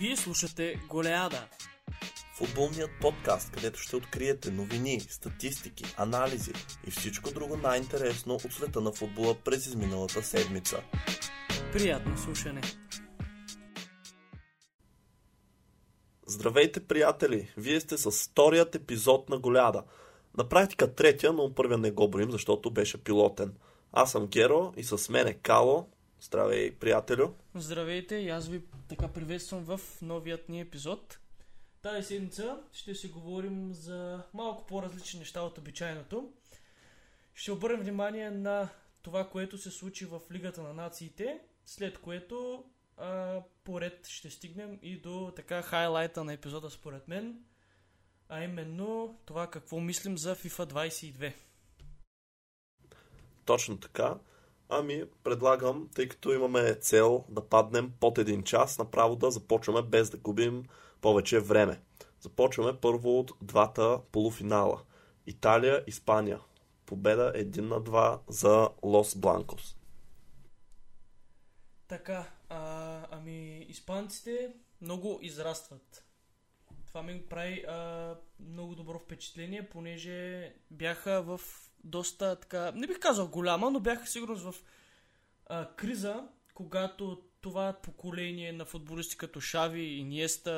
[0.00, 1.48] Вие слушате Голеада.
[2.36, 6.52] Футболният подкаст, където ще откриете новини, статистики, анализи
[6.86, 10.82] и всичко друго най-интересно от света на футбола през изминалата седмица.
[11.72, 12.60] Приятно слушане.
[16.26, 17.52] Здравейте, приятели!
[17.56, 19.82] Вие сте с вторият епизод на Голяда.
[20.36, 23.54] На практика третия, но първия не го броим, защото беше пилотен.
[23.92, 25.88] Аз съм Геро и с мен е Кало.
[26.22, 27.34] Здравей, приятелю!
[27.54, 31.18] Здравейте и аз ви така приветствам в новият ни епизод.
[31.82, 36.32] Тази седмица ще си говорим за малко по-различни неща от обичайното.
[37.34, 38.68] Ще обърнем внимание на
[39.02, 42.64] това, което се случи в Лигата на нациите, след което
[42.96, 47.44] а, поред ще стигнем и до така хайлайта на епизода според мен,
[48.28, 51.34] а именно това какво мислим за FIFA 22.
[53.44, 54.18] Точно така.
[54.72, 60.10] Ами, предлагам, тъй като имаме цел да паднем под един час, направо да започваме без
[60.10, 60.64] да губим
[61.00, 61.80] повече време.
[62.20, 64.82] Започваме първо от двата полуфинала.
[65.26, 66.40] Италия, Испания.
[66.86, 69.76] Победа 1 на 2 за Лос Бланкос.
[71.88, 76.04] Така, а, ами испанците много израстват.
[76.86, 81.40] Това ми прави а, много добро впечатление, понеже бяха в
[81.84, 84.54] доста така, не бих казал голяма, но бяха сигурно в
[85.46, 90.50] а, криза, когато това поколение на футболисти като Шави, Иниеста,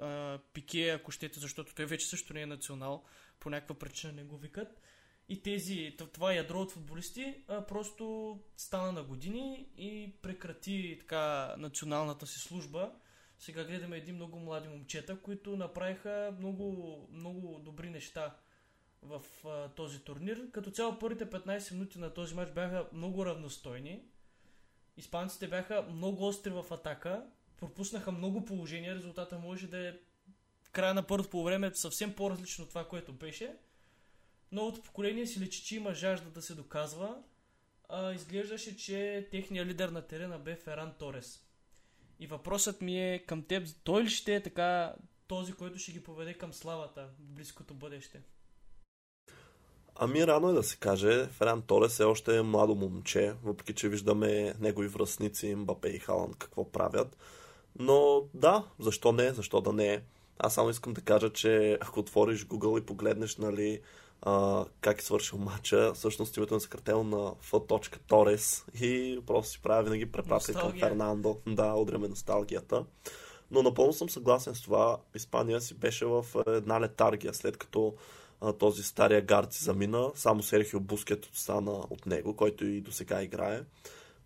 [0.00, 3.04] а, Пике, ако щете, защото той вече също не е национал,
[3.40, 4.80] по някаква причина не го викат.
[5.28, 12.26] И тези, това ядро от футболисти а, просто стана на години и прекрати така националната
[12.26, 12.92] си служба.
[13.38, 18.34] Сега гледаме едни много млади момчета, които направиха много, много добри неща
[19.02, 20.50] в а, този турнир.
[20.50, 24.02] Като цяло първите 15 минути на този матч бяха много равностойни.
[24.96, 27.26] Испанците бяха много остри в атака,
[27.56, 29.94] пропуснаха много положения, резултата може да е
[30.72, 33.56] края на първото по време съвсем по-различно от това, което беше.
[34.52, 37.22] Новото поколение си личи, че има жажда да се доказва.
[37.88, 41.44] А, изглеждаше, че техният лидер на терена бе Феран Торес.
[42.20, 44.94] И въпросът ми е към теб, той ли ще е така
[45.26, 48.22] този, който ще ги поведе към славата в близкото бъдеще?
[50.00, 51.26] Ами рано е да се каже.
[51.26, 56.70] Феран Торес е още младо момче, въпреки че виждаме негови връзници, Мбапе и Халанд какво
[56.70, 57.16] правят.
[57.78, 60.02] Но да, защо не, защо да не.
[60.38, 63.80] Аз само искам да кажа, че ако отвориш Google и погледнеш, нали,
[64.22, 69.82] а, как е свършил матча, всъщност името е съкратено на f.torres и просто си правя
[69.82, 71.38] винаги препратка към Фернандо.
[71.46, 72.84] Да, удряме носталгията.
[73.50, 74.98] Но напълно съм съгласен с това.
[75.14, 77.94] Испания си беше в една летаргия, след като
[78.58, 80.10] този стария гард си замина.
[80.14, 83.60] Само Серхио Бускет остана от него, който и до сега играе.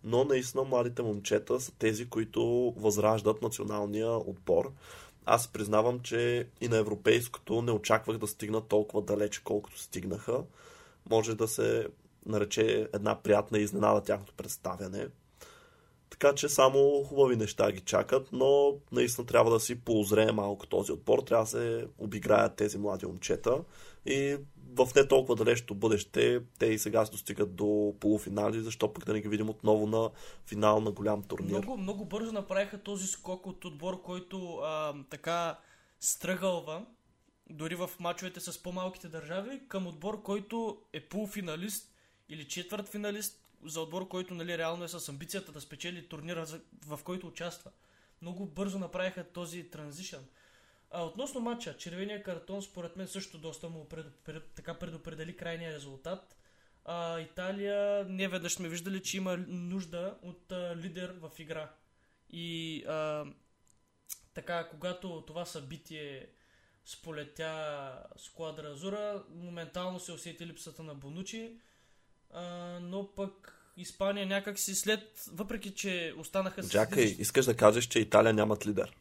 [0.03, 4.71] Но наистина младите момчета са тези, които възраждат националния отбор.
[5.25, 10.43] Аз признавам, че и на европейското не очаквах да стигнат толкова далече, колкото стигнаха.
[11.09, 11.87] Може да се
[12.25, 15.07] нарече една приятна изненада тяхното представяне.
[16.09, 20.91] Така че само хубави неща ги чакат, но наистина трябва да си поозрее малко този
[20.91, 21.19] отбор.
[21.19, 23.59] Трябва да се обиграят тези млади момчета.
[24.05, 24.37] И
[24.75, 29.13] в не толкова далечното бъдеще те и сега се достигат до полуфинали, защо пък да
[29.13, 30.09] не ги видим отново на
[30.45, 31.49] финал на голям турнир.
[31.49, 35.59] Много, много бързо направиха този скок от отбор, който а, така
[35.99, 36.85] стръгълва
[37.49, 41.93] дори в мачовете с по-малките държави, към отбор, който е полуфиналист
[42.29, 46.45] или четвърт финалист, за отбор, който нали, реално е с амбицията да спечели турнира,
[46.85, 47.71] в който участва.
[48.21, 50.25] Много бързо направиха този транзишън.
[50.95, 55.73] А относно матча, червения картон според мен също доста му пред, пред, така предопредели крайния
[55.73, 56.35] резултат.
[56.85, 61.71] А, Италия не веднъж сме виждали, че има нужда от а, лидер в игра.
[62.29, 63.25] И а,
[64.33, 66.27] така, когато това събитие
[66.85, 71.57] сполетя сквадра Азура, моментално се усети липсата на Бонучи,
[72.29, 72.43] а,
[72.81, 76.69] но пък Испания някак си след, въпреки че останаха...
[76.69, 78.95] Чакай, искаш да кажеш, че Италия нямат лидер?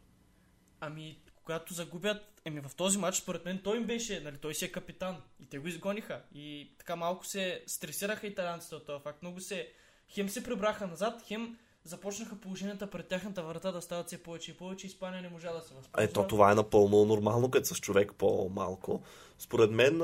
[0.81, 4.65] Ами, когато загубят, еми в този матч, според мен той им беше, нали, той си
[4.65, 6.21] е капитан и те го изгониха.
[6.35, 9.23] И така малко се стресираха италянците от това факт.
[9.23, 9.69] Много се,
[10.09, 14.55] хем се прибраха назад, хем започнаха положенията пред тяхната врата да стават все повече и
[14.55, 14.87] повече.
[14.87, 16.05] Испания не можа да се възползва.
[16.05, 19.03] Ето, това е напълно нормално, като с човек по-малко.
[19.39, 20.01] Според мен,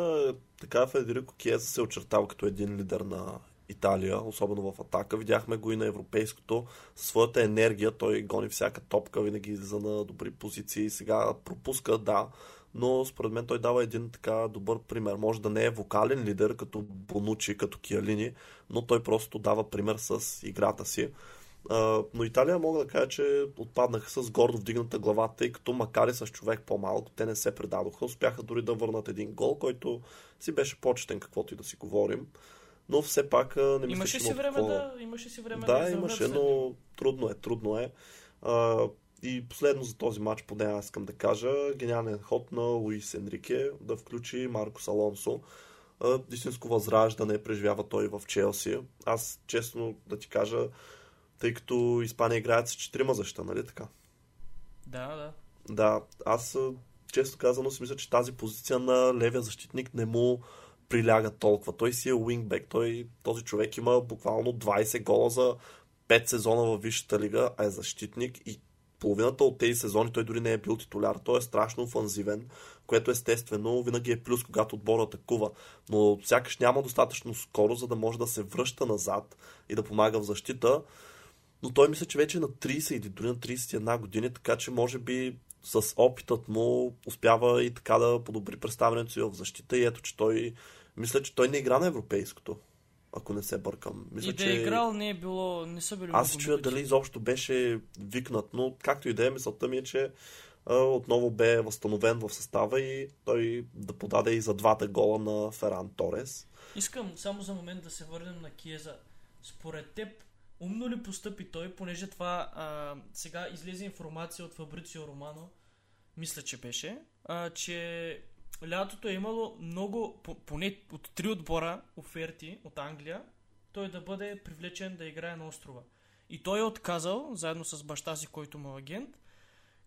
[0.61, 5.17] така Федерико Киеза се очертава като един лидер на Италия, особено в атака.
[5.17, 6.65] Видяхме го и на европейското.
[6.97, 10.91] Със своята енергия той гони всяка топка, винаги излиза на добри позиции.
[10.91, 12.29] Сега пропуска, да,
[12.75, 15.15] но според мен той дава един така добър пример.
[15.15, 18.33] Може да не е вокален лидер, като Бонучи, като Киалини,
[18.71, 21.11] но той просто дава пример с играта си.
[22.15, 26.15] Но Италия мога да кажа, че отпаднаха с гордо вдигната глава, тъй като макар и
[26.15, 28.05] с човек по-малко, те не се предадоха.
[28.05, 30.01] Успяха дори да върнат един гол, който
[30.41, 32.27] си беше почетен, каквото и да си говорим.
[32.89, 34.69] Но все пак не мисля, Имаше че си време какво...
[34.69, 37.93] да, имаше си време Да, да имаше, но трудно е, трудно е.
[38.43, 38.87] А,
[39.23, 43.71] и последно за този матч, поне аз искам да кажа, гениален ход на Луис Енрике
[43.81, 45.41] да включи Маркос Алонсо.
[46.01, 48.79] А, истинско възраждане преживява той в Челси.
[49.07, 50.69] Аз, честно да ти кажа,
[51.39, 53.87] тъй като Испания играят с четирима защита, нали така?
[54.87, 55.33] Да, да.
[55.75, 56.59] Да, аз
[57.13, 60.41] често казано си мисля, че тази позиция на левия защитник не му
[60.89, 61.77] приляга толкова.
[61.77, 62.67] Той си е уингбек.
[62.69, 65.57] Той, този човек има буквално 20 гола за
[66.09, 68.61] 5 сезона във Висшата лига, а е защитник и
[68.99, 71.17] половината от тези сезони той дори не е бил титуляр.
[71.25, 72.49] Той е страшно офанзивен,
[72.87, 75.51] което естествено винаги е плюс, когато отбора атакува.
[75.89, 79.37] Но сякаш няма достатъчно скоро, за да може да се връща назад
[79.69, 80.83] и да помага в защита.
[81.63, 84.71] Но той мисля, че вече е на 30 или дори на 31 години, така че
[84.71, 89.85] може би с опитът му успява и така да подобри представянето си в защита и
[89.85, 90.55] ето, че той
[90.99, 92.57] мисля, че той не игра на европейското
[93.13, 94.07] ако не се бъркам.
[94.13, 94.51] Мисля, и да че...
[94.51, 98.55] е играл не е било, не са били Аз се чуя дали изобщо беше викнат,
[98.55, 100.11] но както и да е, мисълта ми е, че
[100.67, 105.51] а, отново бе възстановен в състава и той да подаде и за двата гола на
[105.51, 106.49] Феран Торес.
[106.77, 108.97] Искам само за момент да се върнем на Киеза.
[109.43, 110.09] Според теб,
[110.61, 115.49] умно ли постъпи той, понеже това а, сега излезе информация от Фабрицио Романо,
[116.17, 118.21] мисля, че беше, а, че
[118.67, 123.23] лятото е имало много, поне от три отбора оферти от Англия,
[123.73, 125.83] той да бъде привлечен да играе на острова.
[126.31, 129.19] И той е отказал, заедно с баща си, който му е агент,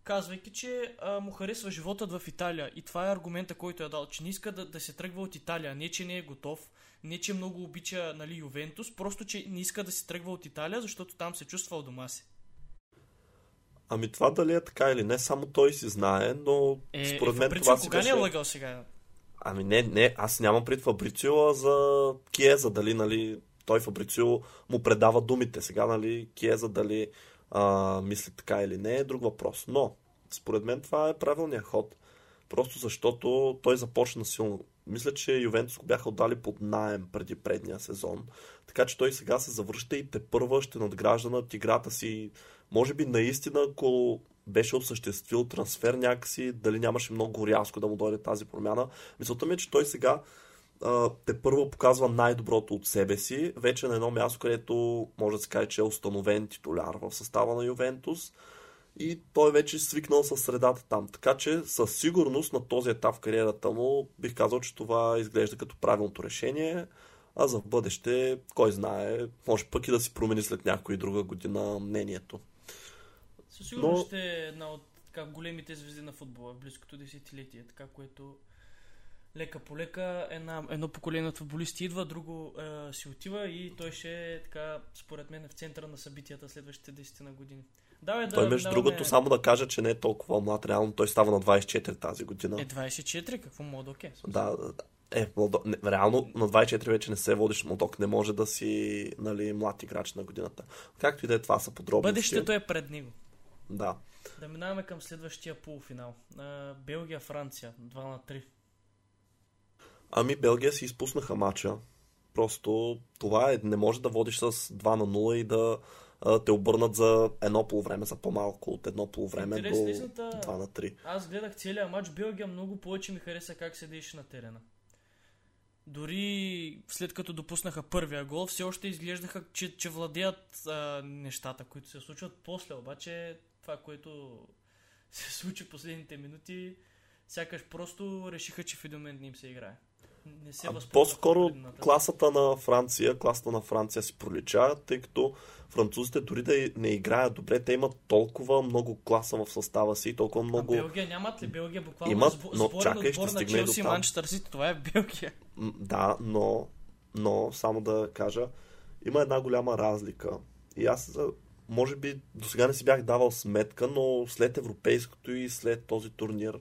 [0.04, 2.70] казвайки, че а, му харесва животът в Италия.
[2.76, 5.34] И това е аргумента, който е дал, че не иска да, да се тръгва от
[5.34, 5.74] Италия.
[5.74, 6.70] Не, че не е готов,
[7.04, 10.80] не, че много обича нали, Ювентус, просто, че не иска да се тръгва от Италия,
[10.80, 12.24] защото там се чувства у дома си.
[13.88, 17.38] Ами това дали е така или не, само той си знае, но е, според е,
[17.38, 18.12] мен Фабрицио, това си кога беше...
[18.12, 18.84] не е лъгал сега?
[19.44, 24.82] Ами не, не, аз нямам пред Фабрицио, а за Киеза, дали, нали, той Фабрицио му
[24.82, 25.60] предава думите.
[25.60, 27.08] Сега, нали, Киеза дали
[27.50, 29.64] а, мисли така или не е друг въпрос.
[29.68, 29.96] Но,
[30.30, 31.96] според мен това е правилният ход.
[32.48, 34.64] Просто защото той започна силно.
[34.86, 38.26] Мисля, че Ювентус го бяха отдали под найем преди предния сезон.
[38.66, 42.30] Така че той сега се завръща и те първа ще надгражда над играта си.
[42.72, 48.22] Може би наистина, ако беше осъществил трансфер някакси, дали нямаше много рязко да му дойде
[48.22, 48.88] тази промяна.
[49.20, 50.22] Мисълта ми е, че той сега
[51.26, 55.48] те първо показва най-доброто от себе си, вече на едно място, където може да се
[55.48, 58.32] каже, че е установен титуляр в състава на Ювентус
[58.98, 61.08] и той вече е свикнал с средата там.
[61.08, 65.56] Така че със сигурност на този етап в кариерата му бих казал, че това изглежда
[65.56, 66.86] като правилното решение,
[67.36, 69.18] а за бъдеще, кой знае,
[69.48, 72.40] може пък и да си промени след някоя друга година мнението.
[73.62, 74.06] Със сигурност Но...
[74.06, 78.36] ще е една от така, големите звезди на футбола в близкото десетилетие, така което
[79.36, 83.92] лека по лека една, едно поколение от футболисти идва, друго е, си отива и той
[83.92, 87.64] ще е така, според мен, в центъра на събитията следващите 10 на години.
[88.02, 88.82] Давай да той, между даваме...
[88.82, 90.66] другото, само да кажа, че не е толкова млад.
[90.66, 92.60] Реално той става на 24 тази година.
[92.60, 93.40] Е, 24?
[93.40, 94.12] Какво младок е?
[94.28, 94.56] Да,
[95.10, 95.66] е, младок.
[95.66, 97.98] Не, реално на 24 вече не се водиш младок.
[97.98, 100.64] Не може да си нали, млад играч на годината.
[100.98, 102.12] Както и да е, това са подробности.
[102.12, 103.10] Бъдещето е пред него.
[103.72, 103.96] Да.
[104.40, 106.14] Да минаваме към следващия полуфинал.
[106.86, 107.72] Белгия-Франция.
[107.80, 108.44] 2 на 3.
[110.10, 111.76] Ами Белгия си изпуснаха матча.
[112.34, 115.78] Просто това е, не може да водиш с 2 на 0 и да
[116.44, 120.94] те обърнат за едно полувреме, за по-малко от едно полувреме до 2 на 3.
[121.04, 124.60] Аз гледах целият матч, Белгия много повече ми хареса как се седиш на терена.
[125.86, 131.88] Дори след като допуснаха първия гол, все още изглеждаха, че, че владеят а, нещата, които
[131.88, 132.74] се случват после.
[132.74, 134.40] Обаче това, което
[135.10, 136.76] се случи последните минути,
[137.28, 139.76] сякаш просто решиха, че в един момент не им се играе
[140.44, 141.50] не се По-скоро
[141.80, 145.34] класата на Франция, класата на Франция си пролича, тъй като
[145.68, 150.44] французите дори да не играят добре, те имат толкова много класа в състава си, толкова
[150.44, 150.74] много...
[150.74, 151.46] А Белгия нямат ли?
[151.46, 155.32] Белгия буквално имат, но чакай, ще стигне на Челси, Манчестър Сити, това е Белгия.
[155.80, 156.68] Да, но,
[157.14, 158.48] но само да кажа,
[159.06, 160.30] има една голяма разлика.
[160.76, 161.18] И аз
[161.72, 166.10] може би до сега не си бях давал сметка, но след европейското и след този
[166.10, 166.60] турнир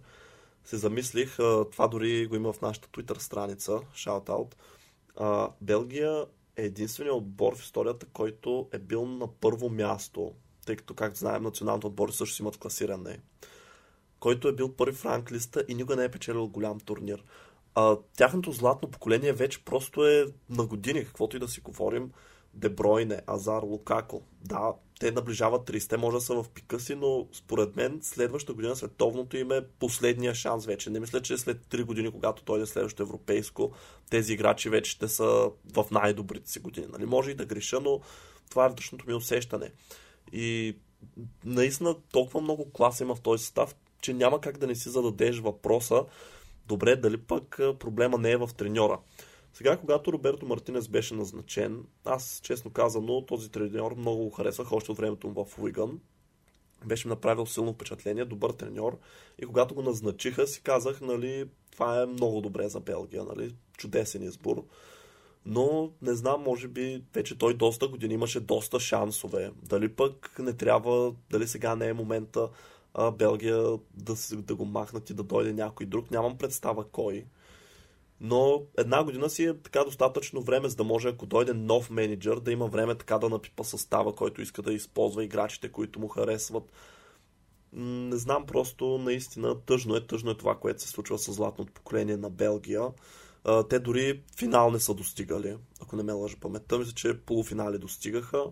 [0.66, 1.38] се замислих,
[1.72, 4.56] това дори го има в нашата Twitter страница, shoutout.
[5.62, 6.26] Белгия
[6.58, 10.34] е единственият отбор в историята, който е бил на първо място,
[10.66, 13.20] тъй като, както знаем, националните отбори също имат класиране,
[14.20, 17.24] който е бил първи в ранглиста и никога не е печелил голям турнир.
[17.76, 22.12] А, тяхното златно поколение вече просто е на години, каквото и да си говорим.
[22.54, 24.22] Дебройне, Азар, Лукако.
[24.42, 28.76] Да, те наближават 30, може да са в пика си, но според мен следващата година
[28.76, 30.90] световното им е последния шанс вече.
[30.90, 33.72] Не мисля, че след 3 години, когато дойде следващото европейско,
[34.10, 36.88] тези играчи вече ще са в най-добрите си години.
[36.92, 37.06] Нали?
[37.06, 38.02] Може и да греша, но
[38.50, 39.72] това е вътрешното ми усещане.
[40.34, 40.78] И
[41.46, 45.40] наистина толкова много клас има в този състав, че няма как да не си зададеш
[45.40, 46.06] въпроса,
[46.68, 49.00] добре, дали пък проблема не е в треньора.
[49.54, 54.92] Сега, когато Роберто Мартинес беше назначен, аз, честно казано, този треньор много го харесвах още
[54.92, 56.00] от времето му в Уиган.
[56.86, 58.98] Беше направил силно впечатление, добър треньор.
[59.42, 64.24] И когато го назначиха, си казах, нали, това е много добре за Белгия, нали, чудесен
[64.24, 64.66] избор.
[65.46, 69.52] Но не знам, може би вече той доста години имаше доста шансове.
[69.64, 72.50] Дали пък не трябва, дали сега не е момента
[72.94, 76.12] а, Белгия да, да го махнат и да дойде някой друг.
[76.12, 77.26] Нямам представа кой.
[78.24, 82.36] Но една година си е така достатъчно време, за да може, ако дойде нов менеджер,
[82.36, 86.72] да има време така да напипа състава, който иска да използва играчите, които му харесват.
[87.74, 90.08] Не знам, просто наистина тъжно е.
[90.08, 92.84] Тъжно е това, което се случва с златното поколение на Белгия.
[93.70, 96.78] Те дори финал не са достигали, ако не ме лъжа паметта.
[96.78, 98.44] Мисля, че полуфинали достигаха.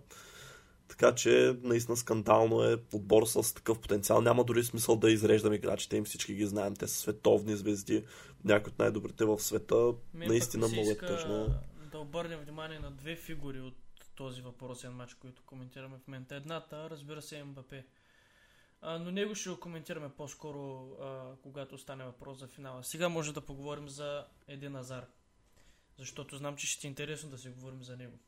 [0.90, 4.22] Така че наистина скандално е отбор с такъв потенциал.
[4.22, 6.76] Няма дори смисъл да изреждам играчите им, всички ги знаем.
[6.76, 8.06] Те са световни звезди,
[8.46, 9.94] някои от най-добрите в света.
[10.14, 11.56] Мен наистина много е тъжно.
[11.92, 13.76] Да обърнем внимание на две фигури от
[14.16, 16.36] този въпросен матч, който коментираме в момента.
[16.36, 17.74] Едната, разбира се, е МБП.
[18.82, 22.84] А, но него ще го коментираме по-скоро, а, когато стане въпрос за финала.
[22.84, 25.06] Сега може да поговорим за Един Азар.
[25.98, 28.20] Защото знам, че ще ти е интересно да си говорим за него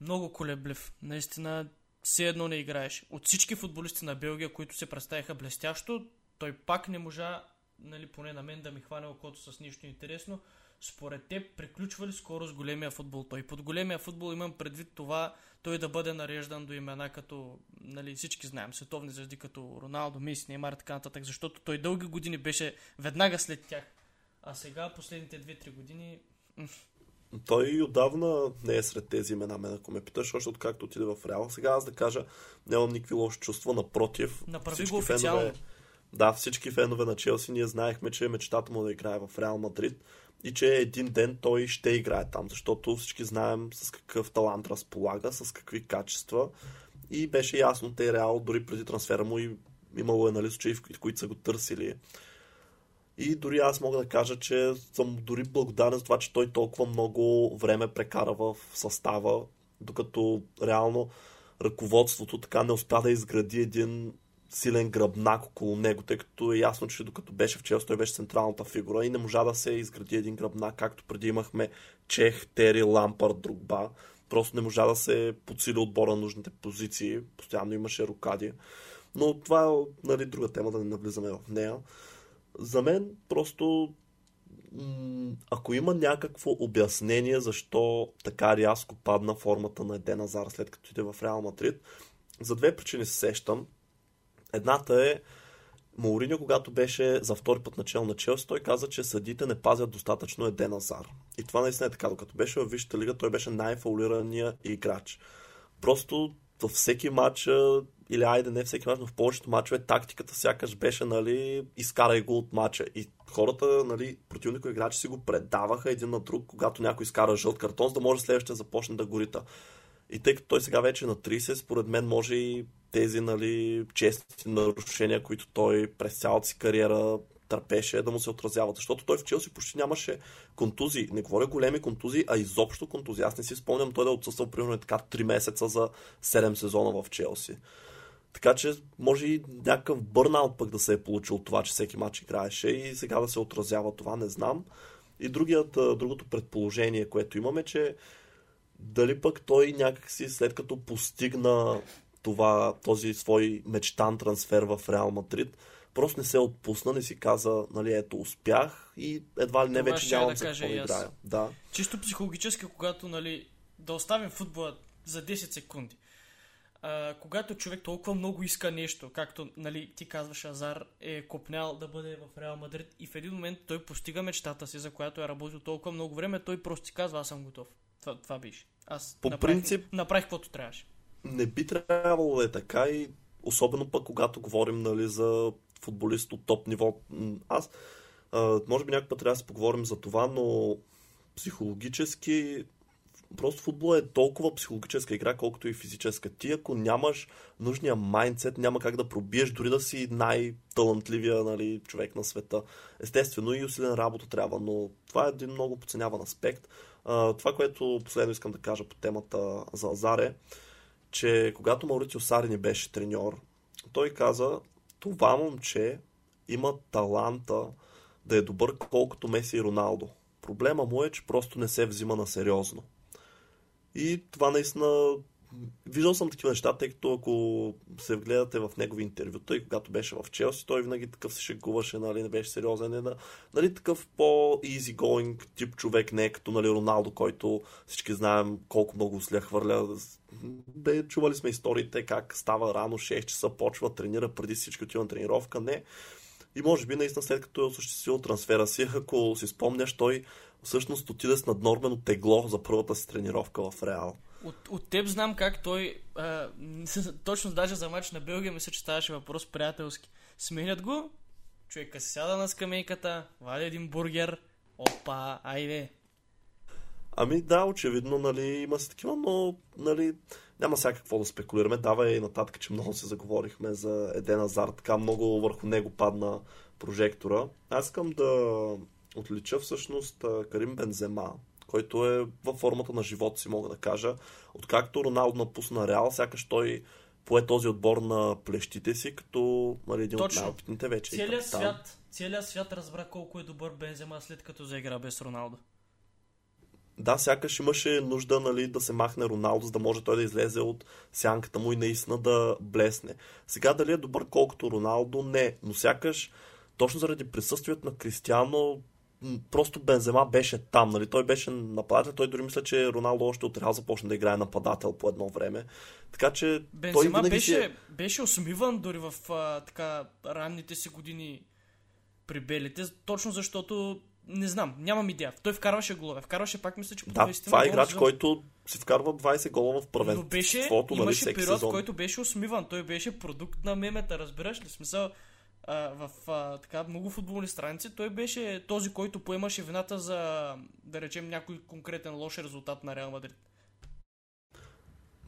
[0.00, 0.92] много колеблив.
[1.02, 1.68] Наистина,
[2.02, 3.06] все едно не играеш.
[3.10, 6.06] От всички футболисти на Белгия, които се представиха блестящо,
[6.38, 7.44] той пак не можа,
[7.78, 10.40] нали, поне на мен, да ми хване окото с нищо интересно.
[10.80, 13.24] Според теб, приключва ли скоро с големия футбол?
[13.24, 18.14] Той под големия футбол имам предвид това, той да бъде нареждан до имена като, нали,
[18.14, 22.38] всички знаем, световни звезди като Роналдо, Меси, Неймар и така нататък, защото той дълги години
[22.38, 23.84] беше веднага след тях.
[24.42, 26.18] А сега, последните 2-3 години,
[27.46, 31.16] той отдавна не е сред тези имена, мен ако ме питаш, още откакто отиде в
[31.28, 31.50] Реал.
[31.50, 32.24] Сега аз да кажа,
[32.66, 34.44] нямам никакви лоши чувства, напротив.
[34.46, 35.40] Направи всички го официално.
[35.40, 35.58] Фенове,
[36.12, 40.04] да, всички фенове на Челси ние знаехме, че мечтата му да играе в Реал Мадрид
[40.44, 45.32] и че един ден той ще играе там, защото всички знаем с какъв талант разполага,
[45.32, 46.48] с какви качества
[47.10, 49.56] и беше ясно, те Реал дори преди трансфера му и
[49.96, 51.94] имало е нали, случаи, в които са го търсили
[53.18, 56.86] и дори аз мога да кажа, че съм дори благодарен за това, че той толкова
[56.86, 59.42] много време прекара в състава,
[59.80, 61.08] докато реално
[61.62, 64.12] ръководството така не успя да изгради един
[64.50, 68.12] силен гръбнак около него, тъй като е ясно, че докато беше в Челси, той беше
[68.12, 71.68] централната фигура и не можа да се изгради един гръбнак, както преди имахме
[72.08, 73.90] Чех, Тери, Лампард, Другба.
[74.28, 77.20] Просто не можа да се подсили отбора на нужните позиции.
[77.36, 78.52] Постоянно имаше рукади.
[79.14, 81.76] Но това е нали, друга тема, да не навлизаме в нея.
[82.58, 83.94] За мен просто
[85.50, 91.02] ако има някакво обяснение защо така рязко падна формата на Еден Азар след като иде
[91.02, 91.82] в Реал Мадрид,
[92.40, 93.66] за две причини се сещам.
[94.52, 95.20] Едната е
[95.98, 99.90] Мауриньо, когато беше за втори път начал на Челси, той каза, че съдите не пазят
[99.90, 101.08] достатъчно Еден Азар.
[101.38, 102.08] И това наистина е така.
[102.08, 105.18] Докато беше в Висшата лига, той беше най-фаулирания играч.
[105.80, 107.48] Просто във всеки матч
[108.10, 112.38] или айде не всеки мач, но в повечето мачове тактиката сякаш беше, нали, изкарай го
[112.38, 112.84] от мача.
[112.94, 117.58] И хората, нали, противнико играчи си го предаваха един на друг, когато някой изкара жълт
[117.58, 119.42] картон, за да може следващия започне да горита.
[120.10, 123.86] И тъй като той сега вече е на 30, според мен може и тези, нали,
[123.94, 128.76] чести нарушения, които той през цялата си кариера търпеше да му се отразяват.
[128.76, 130.18] Защото той в Челси почти нямаше
[130.56, 131.08] контузии.
[131.12, 133.24] Не говоря големи контузии, а изобщо контузии.
[133.24, 135.88] Аз не си спомням той да е отсъствал примерно така 3 месеца за
[136.22, 137.58] 7 сезона в Челси.
[138.42, 142.22] Така че може и някакъв бърнаут пък да се е получил това, че всеки матч
[142.22, 144.64] играеше и сега да се отразява това, не знам.
[145.20, 147.96] И другият, другото предположение, което имаме, че
[148.78, 151.80] дали пък той някакси след като постигна
[152.22, 155.56] това, този свой мечтан трансфер в Реал Мадрид,
[155.94, 159.92] просто не се отпусна, не си каза, нали, ето, успях и едва ли не това
[159.92, 161.10] вече нямам да за какво играя.
[161.24, 161.48] Да.
[161.72, 165.96] Чисто психологически, когато, нали, да оставим футбола за 10 секунди
[166.82, 171.88] а, когато човек толкова много иска нещо, както нали, ти казваш, Азар е копнял да
[171.88, 175.28] бъде в Реал Мадрид и в един момент той постига мечтата си, за която е
[175.28, 177.66] работил толкова много време, той просто ти казва, аз съм готов.
[178.00, 178.66] Това, това биш.
[178.86, 180.86] Аз По направих, принцип, направих каквото трябваше.
[181.24, 183.10] Не би трябвало да е така и
[183.42, 186.96] особено пък когато говорим нали, за футболист от топ ниво.
[187.48, 187.70] Аз,
[188.32, 190.76] а, може би някакъв път трябва да си поговорим за това, но
[191.36, 192.64] психологически
[193.36, 196.30] просто футбол е толкова психологическа игра, колкото и физическа.
[196.30, 197.28] Ти ако нямаш
[197.60, 202.62] нужния майндсет, няма как да пробиеш, дори да си най-талантливия нали, човек на света.
[203.00, 206.68] Естествено и усилена работа трябва, но това е един много подценяван аспект.
[207.38, 210.34] Това, което последно искам да кажа по темата за Азаре,
[211.10, 213.40] че когато Мауритио Сари ни беше треньор,
[213.92, 214.60] той каза,
[215.00, 215.98] това момче
[216.48, 217.66] има таланта
[218.26, 220.08] да е добър колкото Меси и Роналдо.
[220.42, 222.82] Проблема му е, че просто не се взима на сериозно.
[223.98, 225.16] И това наистина
[225.86, 230.16] Виждал съм такива неща, тъй като ако се вгледате в негови интервюта и когато беше
[230.16, 233.10] в Челси, той винаги такъв се шегуваше, нали, не беше сериозен, не,
[233.54, 238.96] нали, такъв по-easy going тип човек, не е като нали, Роналдо, който всички знаем колко
[238.96, 239.96] много усля хвърля.
[240.76, 245.08] Бе, чували сме историите как става рано, 6 часа, почва, тренира преди всички отива на
[245.08, 245.60] тренировка.
[245.60, 245.82] Не.
[246.56, 250.24] И може би наистина след като е осъществил трансфера си, ако си спомняш, той
[250.62, 254.16] всъщност отиде с наднормено тегло за първата си тренировка в Реал.
[254.44, 256.48] От, от теб знам как той, а,
[257.24, 260.10] точно даже за матч на Белгия, мисля, че ставаше въпрос приятелски.
[260.38, 261.10] Сменят го,
[261.68, 264.40] човека се сяда на скамейката, вади един бургер,
[264.78, 265.90] опа, айде.
[267.16, 270.14] Ами да, очевидно, нали, има си такива, но нали,
[270.60, 271.76] няма сега какво да спекулираме.
[271.76, 276.40] Дава и нататък, че много се заговорихме за Еден Азар, така много върху него падна
[276.78, 277.48] прожектора.
[277.70, 278.76] Аз искам да
[279.18, 281.32] отлича всъщност Карим Бензема,
[281.66, 284.14] който е във формата на живота си, мога да кажа.
[284.54, 286.82] Откакто Роналдо напусна Реал, сякаш той
[287.24, 290.40] пое този отбор на плещите си, като нали, един Точно.
[290.40, 291.16] от най-опитните вече.
[291.16, 295.56] Целият свят, целият свят разбра колко е добър Бензема след като заигра без Роналдо.
[296.98, 300.60] Да, сякаш имаше нужда нали, да се махне Роналдо, за да може той да излезе
[300.60, 303.14] от сянката му и наистина да блесне.
[303.46, 305.56] Сега дали е добър колкото Роналдо, не.
[305.62, 306.32] Но сякаш
[306.76, 308.80] точно заради присъствието на Кристиано
[309.50, 311.06] просто Бензема беше там, нали?
[311.06, 314.92] Той беше нападател, той дори мисля, че Роналдо още от Реал започна да играе нападател
[314.92, 315.64] по едно време.
[316.12, 317.70] Така че Бензема той беше, е...
[317.90, 321.42] беше усмиван дори в а, така ранните си години
[322.26, 325.32] при белите, точно защото не знам, нямам идея.
[325.42, 326.20] Той вкарваше голове.
[326.20, 327.98] Вкарваше пак, мисля, че по Да, това е играч, за...
[327.98, 330.26] който си вкарва 20 гола в първенството.
[330.26, 332.66] Но беше, нали, имаше период, в който беше усмиван.
[332.70, 334.68] Той беше продукт на мемета, разбираш ли?
[334.68, 335.10] Смисъл,
[335.74, 340.54] в а, така много футболни страници, той беше този, който поемаше вината за,
[340.84, 343.34] да речем, някой конкретен лош резултат на Реал Мадрид.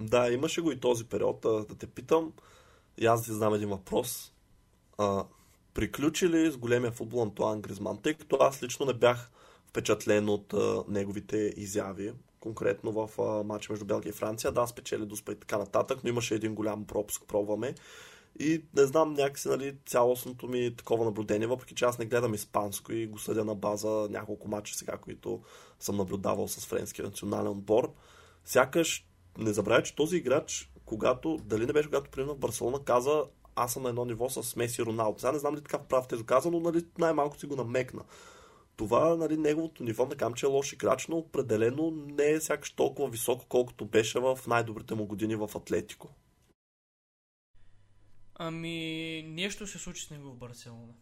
[0.00, 1.44] Да, имаше го и този период.
[1.44, 2.33] А, да те питам,
[2.98, 4.33] и аз да знам един въпрос.
[4.98, 5.24] А,
[5.74, 8.03] приключи ли с големия футбол Антуан Гризман?
[8.03, 9.31] Тъй като аз лично не бях
[9.66, 13.11] впечатлен от а, неговите изяви, конкретно в
[13.44, 14.53] матча между Белгия и Франция.
[14.53, 17.74] Да, спечели Дуспа и така нататък, но имаше един голям пропуск, пробваме.
[18.38, 22.92] И не знам някакси нали, цялостното ми такова наблюдение, въпреки че аз не гледам испанско
[22.92, 25.42] и го съдя на база няколко мача сега, които
[25.80, 27.92] съм наблюдавал с френския национален отбор.
[28.44, 29.06] Сякаш
[29.38, 33.24] не забравя, че този играч, когато, дали не беше когато примерно в Барселона, каза
[33.56, 35.18] аз съм на едно ниво с Меси Роналдо.
[35.18, 38.02] Сега не знам ли така прав те каза, но нали, най-малко си го намекна.
[38.76, 42.70] Това, нали, неговото ниво, не кам, че е лош играч, но определено не е сякаш
[42.72, 46.08] толкова високо, колкото беше в най-добрите му години в Атлетико.
[48.42, 50.94] Ами, нещо се случи с него в Барселона.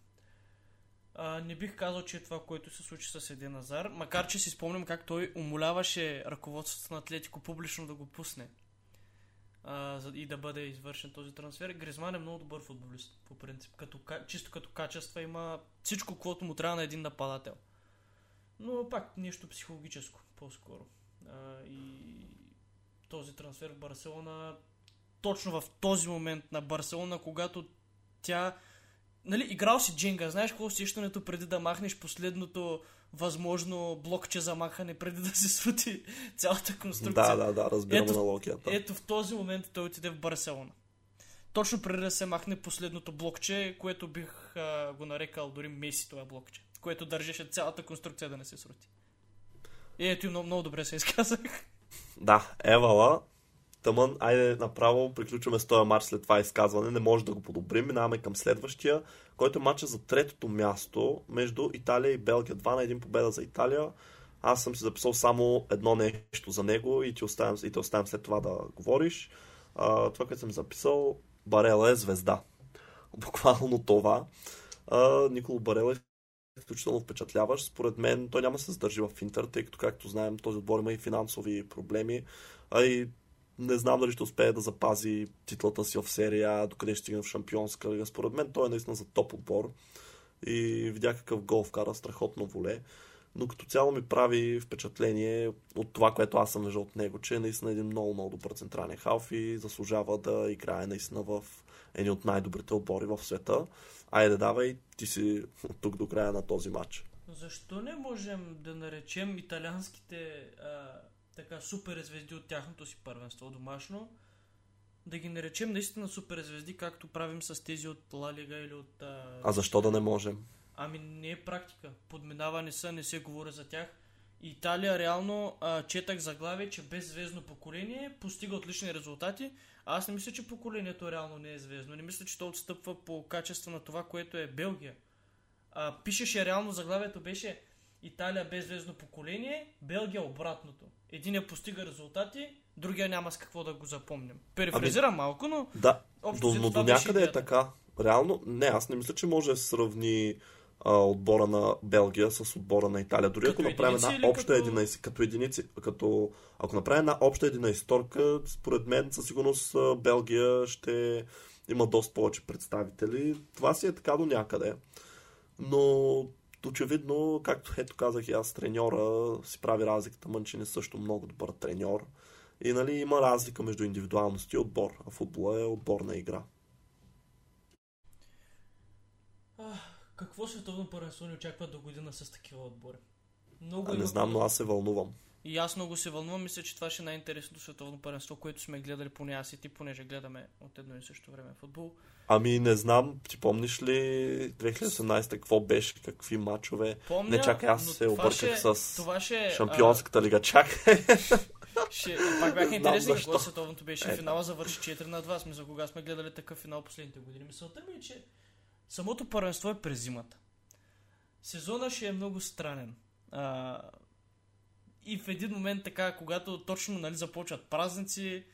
[1.15, 4.39] А, не бих казал, че е това, което се случи с Еден Азар, макар че
[4.39, 8.49] си спомням как той умоляваше ръководството на Атлетико публично да го пусне
[9.65, 11.71] а, и да бъде извършен този трансфер.
[11.71, 13.77] Гризман е много добър футболист, по принцип.
[13.77, 17.55] Като, чисто като качества има всичко, което му трябва на един нападател.
[18.61, 20.87] Но пак нещо психологическо, по-скоро.
[21.29, 22.27] А, и
[23.09, 24.57] този трансфер в Барселона
[25.21, 27.65] точно в този момент на Барселона, когато
[28.23, 28.57] тя...
[29.25, 34.95] Нали, играл си Джинга, знаеш какво усещането преди да махнеш последното възможно блокче за махане,
[34.95, 36.03] преди да се срути
[36.37, 37.37] цялата конструкция.
[37.37, 38.71] Да, да, да, разбирам ето, аналогията.
[38.75, 40.71] Ето в този момент той отиде в Барселона.
[41.53, 46.25] Точно преди да се махне последното блокче, което бих а, го нарекал дори Меси това
[46.25, 48.89] блокче, което държеше цялата конструкция да не се срути.
[49.99, 51.41] И ето и много, много добре се изказах.
[52.17, 53.23] Да, Евала,
[53.83, 56.91] Тъмън, айде направо приключваме с този матч след това изказване.
[56.91, 57.87] Не може да го подобрим.
[57.87, 59.03] Минаваме към следващия,
[59.37, 62.57] който е матча за третото място между Италия и Белгия.
[62.57, 63.89] Два на един победа за Италия.
[64.43, 68.07] Аз съм си записал само едно нещо за него и ти оставям, и те оставям
[68.07, 69.31] след това да говориш.
[69.75, 72.43] А, това, което съм записал, Барела е звезда.
[73.17, 74.25] Буквално това.
[74.87, 75.97] А, Николо Барела е
[76.59, 77.67] изключително впечатляващ.
[77.67, 80.81] Според мен той няма да се задържи в Интер, тъй като, както знаем, този отбор
[80.81, 82.23] има и финансови проблеми.
[82.71, 83.09] А и
[83.59, 87.27] не знам дали ще успее да запази титлата си в серия, докъде ще стигне в
[87.27, 88.07] шампионска лига.
[88.07, 89.73] Според мен той е наистина за топ отбор.
[90.47, 92.81] И видя какъв гол вкара, страхотно воле.
[93.37, 97.35] но като цяло ми прави впечатление от това, което аз съм виждал от него, че
[97.35, 101.45] е наистина един много, много добър централен халф и заслужава да играе наистина в
[101.95, 103.67] едни от най-добрите отбори в света.
[104.11, 107.05] Айде, давай, ти си от тук до края на този матч.
[107.29, 111.01] Защо не можем да наречем италианските а,
[111.39, 114.13] така супер звезди от тяхното си първенство домашно,
[115.07, 119.03] да ги наречем наистина супер звезди, както правим с тези от Ла Лига или от...
[119.03, 120.45] А, а защо да не можем?
[120.77, 121.91] Ами не е практика.
[122.09, 123.89] Подминавани са, не се говори за тях.
[124.43, 129.53] Италия реално а, четах заглавие, че без звездно поколение постига отлични резултати.
[129.87, 131.97] Аз не мисля, че поколението реално не е звездно.
[131.97, 134.95] Не мисля, че то отстъпва по качество на това, което е Белгия.
[135.73, 137.61] А, пишеше реално заглавието беше
[138.03, 140.85] Италия без звездно поколение, Белгия обратното.
[141.13, 144.41] Единия постига резултати, другия няма с какво да го запомним.
[144.55, 145.67] Перефразирам ами, малко, но...
[145.75, 147.69] Да, общо, но, но до някъде е така.
[148.01, 150.35] Реално, не, аз не мисля, че може да се сравни
[150.81, 153.31] а, отбора на Белгия с отбора на Италия.
[153.31, 154.53] Дори като ако направим една обща като...
[154.53, 161.25] единайси, като единици, като, ако направим една обща единайсторка, според мен със сигурност Белгия ще
[161.69, 163.37] има доста повече представители.
[163.57, 164.75] Това си е така до някъде.
[165.59, 166.27] Но
[166.67, 170.29] очевидно, както ето казах и аз, треньора си прави разликата.
[170.29, 172.07] Мънчин е също много добър треньор.
[172.65, 174.91] И нали, има разлика между индивидуалност и отбор.
[175.07, 176.43] А футбола е отборна игра.
[180.17, 182.97] Какво световно първенство ни очаква до година с такива отбори?
[183.61, 185.15] Много а, не знам, но аз се вълнувам.
[185.45, 186.43] И аз много се вълнувам.
[186.43, 189.69] Мисля, че това ще е най-интересното световно първенство, което сме гледали поне аз и ти,
[189.69, 191.95] понеже гледаме от едно и също време футбол.
[192.29, 193.93] Ами не знам, ти помниш ли
[194.53, 196.97] 2018 какво беше, какви матчове?
[197.09, 200.23] Помня, не чакай, аз се обърках ще, с това ще, Шампионската а...
[200.23, 200.41] лига.
[200.41, 201.05] Чакай.
[201.91, 204.11] Ще, пак бяха интересни, какво световното беше.
[204.11, 205.39] Е, финала завърши 4 на 2.
[205.39, 207.45] Сме за кога сме гледали такъв финал последните години.
[207.45, 208.25] Мисълта ми е, че
[208.89, 210.37] самото първенство е през зимата.
[211.43, 212.97] Сезона ще е много странен.
[213.31, 213.81] А,
[215.05, 218.45] и в един момент така, когато точно нали, започват празници,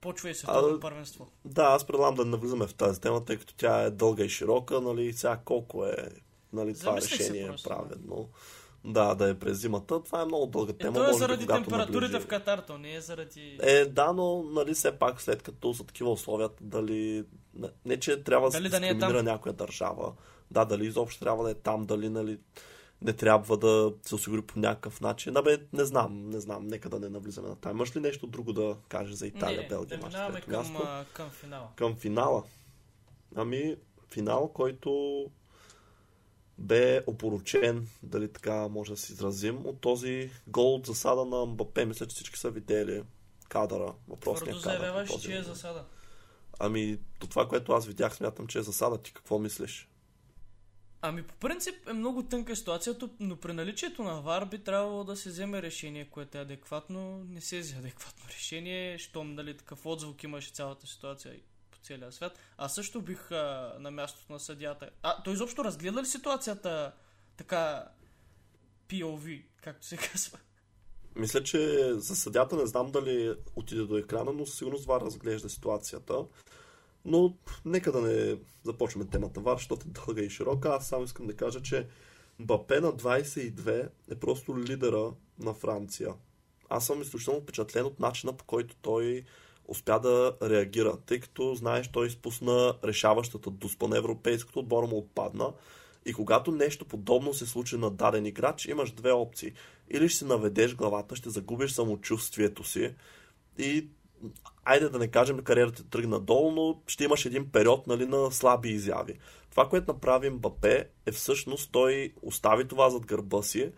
[0.00, 1.28] почва и световно първенство.
[1.44, 4.80] Да, аз предлагам да навлизаме в тази тема, тъй като тя е дълга и широка,
[4.80, 5.96] нали, сега колко е
[6.52, 8.28] нали, това Замислих решение е праведно.
[8.84, 10.02] Да, да е през зимата.
[10.02, 10.90] Това е много дълга тема.
[10.90, 12.24] Е, то е заради температурите наближи...
[12.24, 13.58] в Катар, то не е заради...
[13.62, 17.24] Е, да, но нали, все пак след като са такива условия, дали...
[17.84, 20.12] Не, че трябва дали да се да не е някоя държава.
[20.50, 22.38] Да, дали изобщо трябва да е там, дали нали,
[23.02, 25.36] не трябва да се осигури по някакъв начин.
[25.36, 27.72] Абе, не знам, не знам, нека да не навлизаме на тая.
[27.72, 29.98] Имаш ли нещо друго да кажеш за Италия, не, Белгия?
[29.98, 30.78] Да минаваме към,
[31.12, 31.68] към финала.
[31.76, 32.44] Към финала.
[33.36, 33.76] Ами,
[34.10, 35.24] финал, който
[36.58, 41.84] бе опоручен, дали така може да се изразим, от този гол от засада на Мбапе.
[41.84, 43.02] Мисля, че всички са видели
[43.48, 44.78] кадъра, въпросния Твърдо кадър.
[44.78, 45.84] заявяваш, че е засада.
[46.58, 48.98] Ами, до това, което аз видях, смятам, че е засада.
[48.98, 49.88] Ти какво мислиш?
[51.02, 55.16] Ами по принцип е много тънка ситуацията, но при наличието на ВАР би трябвало да
[55.16, 57.24] се вземе решение, което е адекватно.
[57.28, 61.34] Не се взе адекватно решение, щом нали, такъв отзвук имаше цялата ситуация
[61.70, 62.38] по целия свят.
[62.56, 64.90] А също бих а, на мястото на съдята.
[65.02, 66.92] А, той изобщо разгледа ли ситуацията
[67.36, 67.88] така
[68.88, 70.38] POV, както се казва?
[71.16, 75.48] Мисля, че за съдята не знам дали отиде до екрана, но със сигурност ВАР разглежда
[75.48, 76.24] ситуацията.
[77.04, 77.34] Но
[77.64, 80.68] нека да не започваме темата ВАР, защото е дълга и широка.
[80.68, 81.86] Аз само искам да кажа, че
[82.40, 86.14] Бапе на 22 е просто лидера на Франция.
[86.68, 89.24] Аз съм изключително впечатлен от начина по който той
[89.68, 95.52] успя да реагира, тъй като, знаеш, той изпусна решаващата дуспа на европейското, отбора му отпадна.
[96.06, 99.52] И когато нещо подобно се случи на даден играч, имаш две опции.
[99.90, 102.94] Или ще си наведеш главата, ще загубиш самочувствието си
[103.58, 103.88] и
[104.64, 108.68] айде да не кажем кариерата тръгна долу, но ще имаш един период нали, на слаби
[108.68, 109.18] изяви.
[109.50, 113.72] Това, което направи Мбапе е всъщност той остави това зад гърба си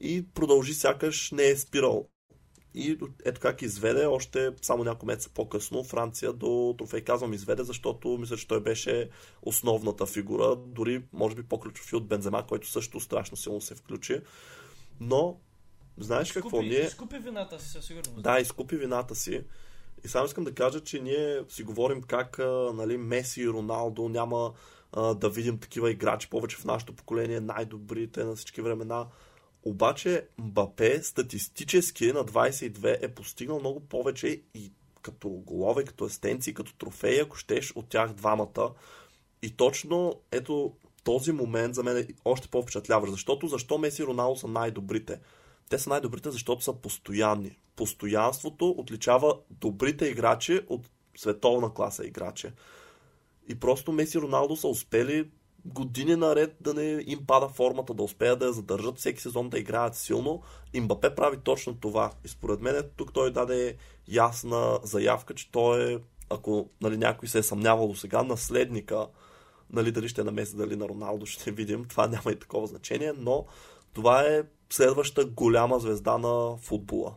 [0.00, 2.08] и продължи сякаш не е спирал.
[2.74, 7.00] И ето как изведе още само няколко месеца по-късно Франция до трофей.
[7.00, 9.08] Казвам изведе, защото мисля, че той беше
[9.42, 14.20] основната фигура, дори може би по-ключов и от Бензема, който също страшно силно се включи.
[15.00, 15.40] Но,
[15.98, 16.86] знаеш изкупи, какво ние...
[16.86, 18.22] Изкупи вината си със сигурност.
[18.22, 19.44] Да, изкупи вината си.
[20.04, 22.38] И само искам да кажа, че ние си говорим как
[22.74, 24.52] нали, Меси и Роналдо няма
[24.92, 29.06] а, да видим такива играчи повече в нашето поколение, най-добрите на всички времена.
[29.62, 36.74] Обаче Мбапе статистически на 22 е постигнал много повече и като голове, като естенции, като
[36.74, 38.70] трофеи, ако щеш, от тях двамата.
[39.42, 40.72] И точно ето
[41.04, 43.12] този момент за мен е още по-впечатляващ.
[43.12, 45.20] Защото защо Меси и Роналдо са най-добрите?
[45.68, 47.58] Те са най-добрите, защото са постоянни.
[47.76, 52.48] Постоянството отличава добрите играчи от световна класа играчи.
[53.48, 55.30] И просто Меси и Роналдо са успели
[55.64, 59.58] години наред да не им пада формата, да успеят да я задържат, всеки сезон да
[59.58, 60.42] играят силно.
[60.72, 62.12] Имбапе прави точно това.
[62.24, 63.76] И според мен тук той даде
[64.08, 65.98] ясна заявка, че той е,
[66.30, 69.06] ако нали, някой се е съмнявал до сега, наследника,
[69.72, 71.84] нали, дали ще е на Меси, дали на Роналдо, ще видим.
[71.84, 73.46] Това няма и такова значение, но
[73.94, 77.14] това е следваща голяма звезда на футбола.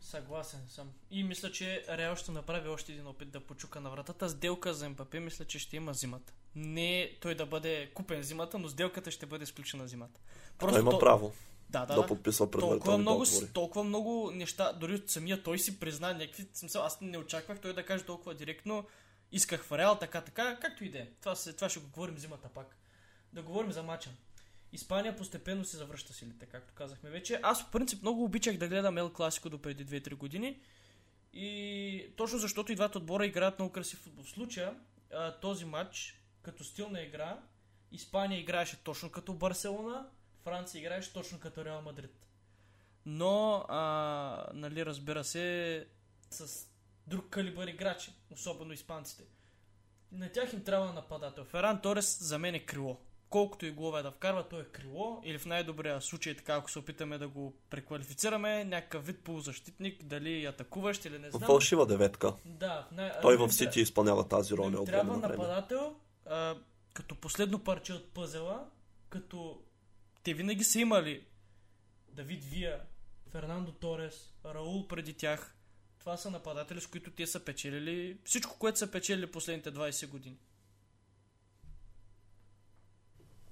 [0.00, 0.90] Съгласен съм.
[1.10, 4.28] И мисля, че Реал ще направи още един опит да почука на вратата.
[4.28, 6.32] Сделка за МПП мисля, че ще има зимата.
[6.56, 10.20] Не той да бъде купен зимата, но сделката ще бъде изключена зимата.
[10.58, 10.98] Просто той има то...
[10.98, 11.32] право
[11.70, 13.52] да, да, да подписва предварителни толкова много, договори.
[13.52, 16.82] толкова много неща, дори от самия той си призна някакви смисъл.
[16.82, 18.86] Аз не очаквах той да каже толкова директно.
[19.32, 21.08] Исках в Реал, така, така, както и да е.
[21.20, 22.76] Това, това ще го говорим зимата пак.
[23.32, 24.10] Да говорим за мача.
[24.74, 27.40] Испания постепенно се завръща силите, както казахме вече.
[27.42, 30.60] Аз по принцип много обичах да гледам Ел Класико до преди 2-3 години.
[31.32, 34.24] И точно защото и двата отбора играят много красив футбол.
[34.24, 34.74] В случая
[35.40, 37.38] този матч, като стил на игра,
[37.92, 40.06] Испания играеше точно като Барселона,
[40.44, 42.26] Франция играеше точно като Реал Мадрид.
[43.06, 45.86] Но, а, нали, разбира се,
[46.30, 46.66] с
[47.06, 49.22] друг калибър играчи, особено испанците.
[50.12, 51.44] На тях им трябва нападател.
[51.44, 53.00] Феран Торес за мен е крило
[53.34, 55.20] колкото и голове да вкарва, то е крило.
[55.24, 60.44] Или в най-добрия случай, така ако се опитаме да го преквалифицираме, някакъв вид полузащитник, дали
[60.44, 61.42] атакуващ или не знам.
[61.42, 62.32] Фалшива деветка.
[62.44, 62.88] Да.
[62.92, 64.80] най- Той в Сити изпълнява тази роля.
[64.80, 66.56] От трябва нападател, а,
[66.92, 68.66] като последно парче от пъзела,
[69.08, 69.62] като
[70.22, 71.24] те винаги са имали
[72.08, 72.80] Давид Вия,
[73.32, 75.54] Фернандо Торес, Раул преди тях.
[75.98, 80.36] Това са нападатели, с които те са печелили всичко, което са печелили последните 20 години.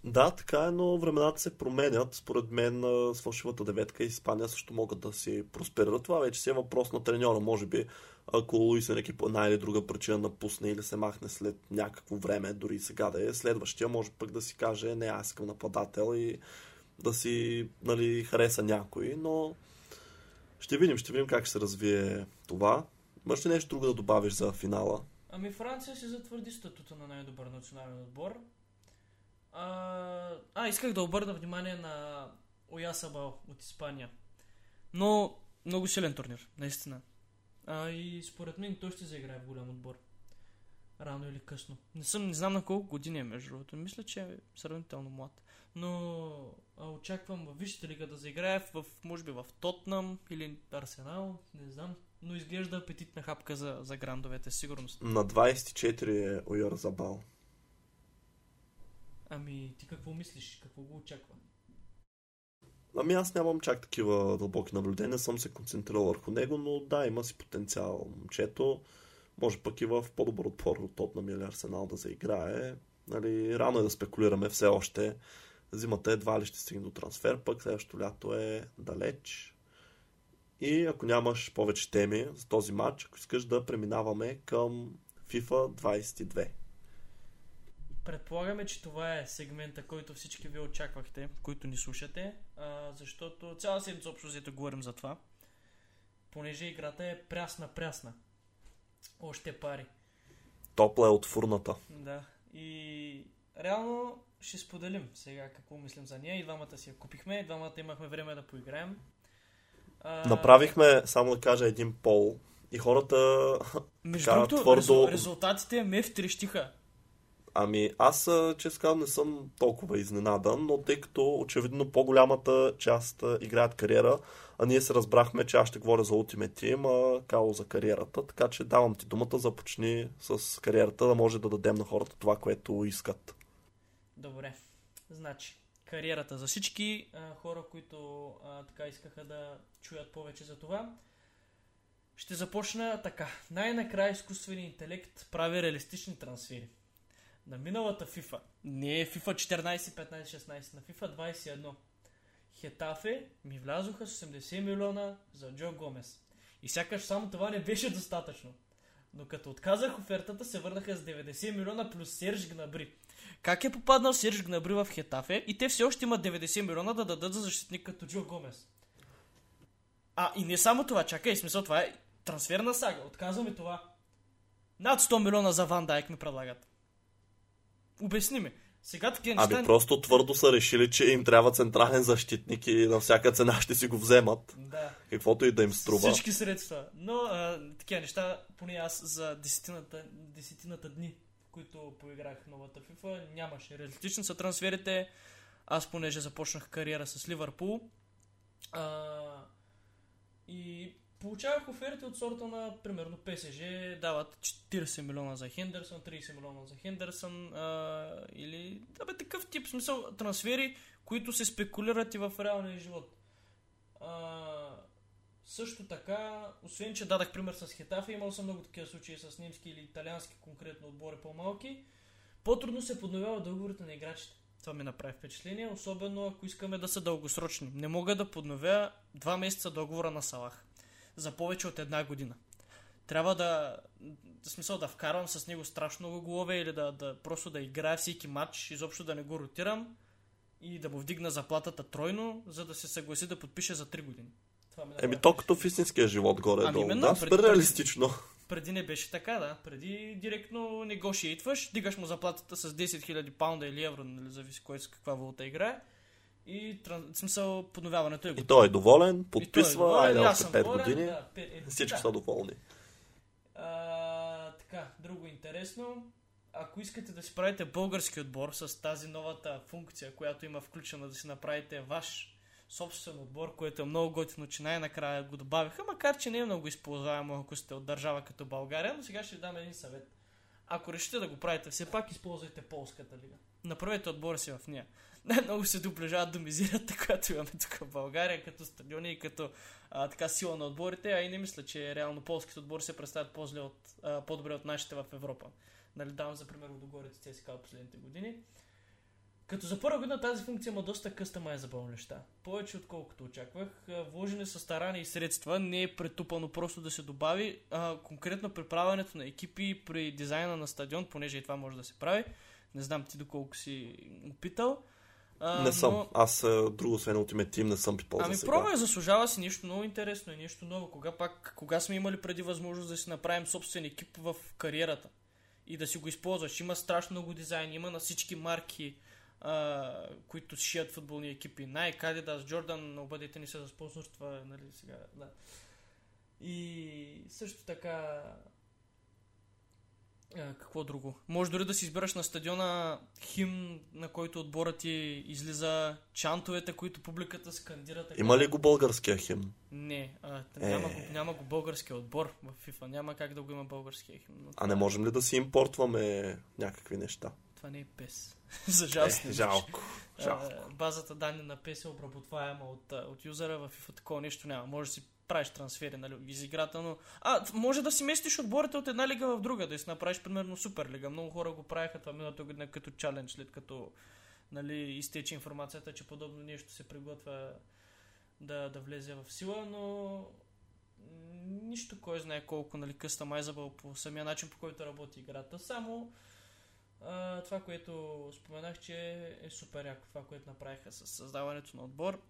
[0.04, 2.14] Да, така е, но времената се променят.
[2.14, 2.82] Според мен
[3.14, 6.02] с фалшивата деветка и Испания също могат да си просперират.
[6.02, 7.40] Това вече си е въпрос на треньора.
[7.40, 7.86] Може би,
[8.32, 12.52] ако Луис Енеки по една или друга причина напусне или се махне след някакво време,
[12.52, 16.38] дори сега да е, следващия може пък да си каже, не, аз искам нападател и
[16.98, 19.54] да си нали, хареса някой, но
[20.60, 22.84] ще видим, ще видим как ще се развие това.
[23.26, 25.02] Имаш ли нещо друго да добавиш за финала?
[25.30, 28.38] Ами Франция си затвърди статута на най-добър национален отбор.
[29.52, 32.26] А, а, исках да обърна внимание на
[32.68, 34.10] Оясабал от Испания.
[34.94, 37.00] Но много силен турнир, наистина.
[37.66, 39.98] А, и според мен той ще заиграе в голям отбор.
[41.00, 41.76] Рано или късно.
[41.94, 43.76] Не, съм, не знам на колко години е между другото.
[43.76, 45.42] Мисля, че е сравнително млад.
[45.74, 51.38] Но а, очаквам в Висшата лига да заиграе в, може би в Тотнам или Арсенал,
[51.54, 51.94] не знам.
[52.22, 55.02] Но изглежда апетитна хапка за, за грандовете, сигурност.
[55.02, 57.22] На 24 е Ойор Забал.
[59.34, 60.60] Ами, ти какво мислиш?
[60.62, 61.34] Какво го очаква?
[62.96, 67.24] Ами аз нямам чак такива дълбоки наблюдения, съм се концентрирал върху него, но да, има
[67.24, 68.06] си потенциал.
[68.16, 68.80] Момчето
[69.40, 72.74] може пък и в по-добър отпор от Тотнам или Арсенал да заиграе.
[73.08, 75.16] Нали, рано е да спекулираме все още.
[75.72, 79.56] Зимата едва ли ще стигне до трансфер, пък следващото лято е далеч.
[80.60, 84.94] И ако нямаш повече теми за този матч, ако искаш да преминаваме към
[85.28, 86.48] FIFA 22.
[88.04, 93.80] Предполагаме, че това е сегмента, който всички ви очаквахте, които ни слушате, а, защото цяла
[93.80, 95.16] седмица общо взето говорим за това,
[96.30, 98.12] понеже играта е прясна-прясна.
[99.20, 99.86] Още пари.
[100.74, 101.74] Топла е от фурната.
[101.90, 102.24] Да.
[102.54, 103.26] И
[103.60, 106.38] реално ще споделим сега какво мислим за нея.
[106.38, 108.98] И двамата си я купихме, и двамата имахме време да поиграем.
[110.00, 110.28] А...
[110.28, 112.38] Направихме, само да кажа, един пол.
[112.72, 113.16] И хората
[114.04, 115.08] Между другото, твърдо...
[115.08, 116.72] резултатите ме втрещиха.
[117.54, 123.74] Ами аз, често казвам, не съм толкова изненадан, но тъй като очевидно по-голямата част играят
[123.74, 124.18] кариера,
[124.58, 128.26] а ние се разбрахме, че аз ще говоря за Ultimate Team, а Као за кариерата,
[128.26, 132.36] така че давам ти думата, започни с кариерата, да може да дадем на хората това,
[132.36, 133.34] което искат.
[134.16, 134.54] Добре,
[135.10, 140.92] значи, кариерата за всички а, хора, които а, така искаха да чуят повече за това.
[142.16, 143.28] Ще започна така.
[143.50, 146.68] Най-накрая изкуственият интелект прави реалистични трансфери
[147.46, 151.74] на миналата FIFA, не е FIFA 14, 15, 16, на FIFA 21,
[152.54, 156.20] Хетафе ми влязоха с 80 милиона за Джо Гомес.
[156.62, 158.54] И сякаш само това не беше достатъчно.
[159.14, 162.92] Но като отказах офертата, се върнаха с 90 милиона плюс Серж Гнабри.
[163.42, 167.04] Как е попаднал Серж Гнабри в Хетафе и те все още имат 90 милиона да
[167.04, 168.68] дадат за защитник като Джо Гомес?
[170.16, 171.92] А, и не само това, чакай, смисъл, това е
[172.24, 173.02] трансферна сага.
[173.06, 173.82] Отказваме това.
[174.80, 176.71] Над 100 милиона за Ван Дайк ми предлагат.
[178.02, 178.52] Обясни ми.
[178.82, 179.54] Сега такива неща...
[179.56, 183.74] Ами просто твърдо са решили, че им трябва централен защитник и на всяка цена ще
[183.74, 184.54] си го вземат.
[184.58, 184.90] Да.
[185.10, 186.10] Каквото и да им струва.
[186.10, 186.86] Всички средства.
[186.94, 191.14] Но а, такива неща, поне аз за десетината, десетината дни
[191.52, 193.78] които поиграх новата FIFA, нямаше.
[193.78, 195.08] Реалистични са трансферите.
[195.66, 197.90] Аз понеже започнах кариера с Ливърпул.
[198.72, 199.20] А,
[200.48, 203.60] и получавах оферти от сорта на, примерно, ПСЖ
[204.00, 209.66] дават 40 милиона за Хендерсон, 30 милиона за Хендерсон а, или да бе, такъв тип
[209.66, 213.16] смисъл трансфери, които се спекулират и в реалния живот.
[214.00, 214.76] А,
[215.46, 219.70] също така, освен че дадах пример с Хетафа, имал съм много такива случаи с немски
[219.70, 221.84] или италиански конкретно отбори по-малки,
[222.44, 224.36] по-трудно се подновява договорите на играчите.
[224.60, 227.70] Това ми направи впечатление, особено ако искаме да са дългосрочни.
[227.74, 230.64] Не мога да подновя два месеца договора на Салах
[231.16, 232.34] за повече от една година.
[233.06, 233.76] Трябва да,
[234.42, 237.96] в смисъл да вкарвам с него страшно много голове или да, да просто да играя
[237.96, 239.96] всеки матч, изобщо да не го ротирам
[240.60, 244.28] и да му вдигна заплатата тройно, за да се съгласи да подпише за 3 години.
[244.70, 246.84] Това Еми то като в истинския живот горе ами, долу.
[246.84, 248.10] Именно, да, супер реалистично.
[248.48, 249.56] Преди не беше така, да.
[249.64, 254.32] Преди директно не го шейтваш, дигаш му заплатата с 10 000 паунда или евро, нали,
[254.32, 255.80] зависи кой с каква валута играе.
[256.46, 258.44] И в смисъл подновяването е готово.
[258.44, 261.06] И той е доволен, подписва, айде още 5 доволен, години.
[261.06, 262.00] Да, 5, е, Всички да.
[262.00, 262.52] са доволни.
[263.54, 266.12] А, така, друго интересно.
[266.52, 271.14] Ако искате да си правите български отбор с тази новата функция, която има включена да
[271.14, 272.36] си направите ваш
[272.68, 276.68] собствен отбор, което е много готино, че най-накрая го добавиха, макар че не е много
[276.68, 280.08] използваемо, ако сте от държава като България, но сега ще ви дам един съвет.
[280.66, 283.34] Ако решите да го правите, все пак използвайте полската лига.
[283.64, 284.86] Направете отбора си в нея.
[285.24, 289.50] Най-много се доближават до мизирата, която имаме тук в България, като стадиони и като
[289.90, 293.32] а, така сила на отборите, а и не мисля, че реално полските отбори се представят
[293.32, 295.46] по-зле от, а, по-добре от нашите в Европа.
[295.96, 298.34] Нали, давам за пример Лудогорец ЦСКА от последните години.
[299.46, 302.22] Като за първа година тази функция има доста къстамайзабъл неща.
[302.42, 303.68] Повече отколкото очаквах.
[304.12, 305.58] Вложени са старания и средства.
[305.58, 307.58] Не е претупано просто да се добави.
[307.70, 311.84] А, конкретно при правенето на екипи, при дизайна на стадион, понеже и това може да
[311.84, 312.24] се прави.
[312.74, 313.96] Не знам ти доколко си
[314.30, 314.82] опитал.
[315.44, 315.94] А, не съм.
[315.94, 316.08] Но...
[316.14, 316.40] Аз
[316.72, 320.32] друго, освен Ultimate Team, не съм пипал Ами за пробвай, заслужава си нещо много интересно
[320.32, 320.90] и нещо ново.
[320.90, 325.08] Кога пак, кога сме имали преди възможност да си направим собствен екип в кариерата
[325.66, 326.60] и да си го използваш.
[326.60, 328.96] Има страшно много дизайн, има на всички марки
[329.44, 331.66] а, които шият футболни екипи.
[331.66, 335.28] Най Adidas, Jordan, обадете ни се за спонсорства, нали сега, да.
[336.40, 338.22] И също така
[340.38, 341.14] а, какво друго?
[341.28, 347.02] Може дори да си избереш на стадиона хим, на който отборът ти излиза, чантовете, които
[347.02, 348.06] публиката скандира.
[348.06, 348.20] Така.
[348.20, 349.52] Има ли го българския хим?
[349.72, 350.94] Не, а, няма, е...
[350.94, 352.86] го, няма го българския отбор в FIFA.
[352.86, 354.34] Няма как да го има българския хим.
[354.56, 357.32] А не можем ли да си импортваме някакви неща?
[357.56, 358.36] Това не е пес.
[358.68, 359.24] За жалост.
[359.24, 359.80] Е, жалко.
[360.20, 360.74] жалко.
[360.74, 364.66] базата данни на пес е обработваема от, от юзера, в FIFA такова нещо няма.
[364.66, 366.96] Може да си правиш трансфери нали, из играта, но...
[367.20, 370.56] А, може да си местиш отборите от една лига в друга, да си направиш примерно
[370.56, 371.10] Суперлига.
[371.10, 373.92] Много хора го правиха това миналата година като чалендж, след като
[374.52, 377.52] нали, изтече информацията, че подобно нещо се приготвя
[378.40, 380.26] да, да влезе в сила, но
[381.44, 385.58] нищо кой знае колко нали, къстамайзабъл по самия начин, по който работи играта.
[385.58, 386.12] Само
[387.04, 388.96] а, това, което споменах, че
[389.42, 392.22] е супер яко това, което направиха с създаването на отбор.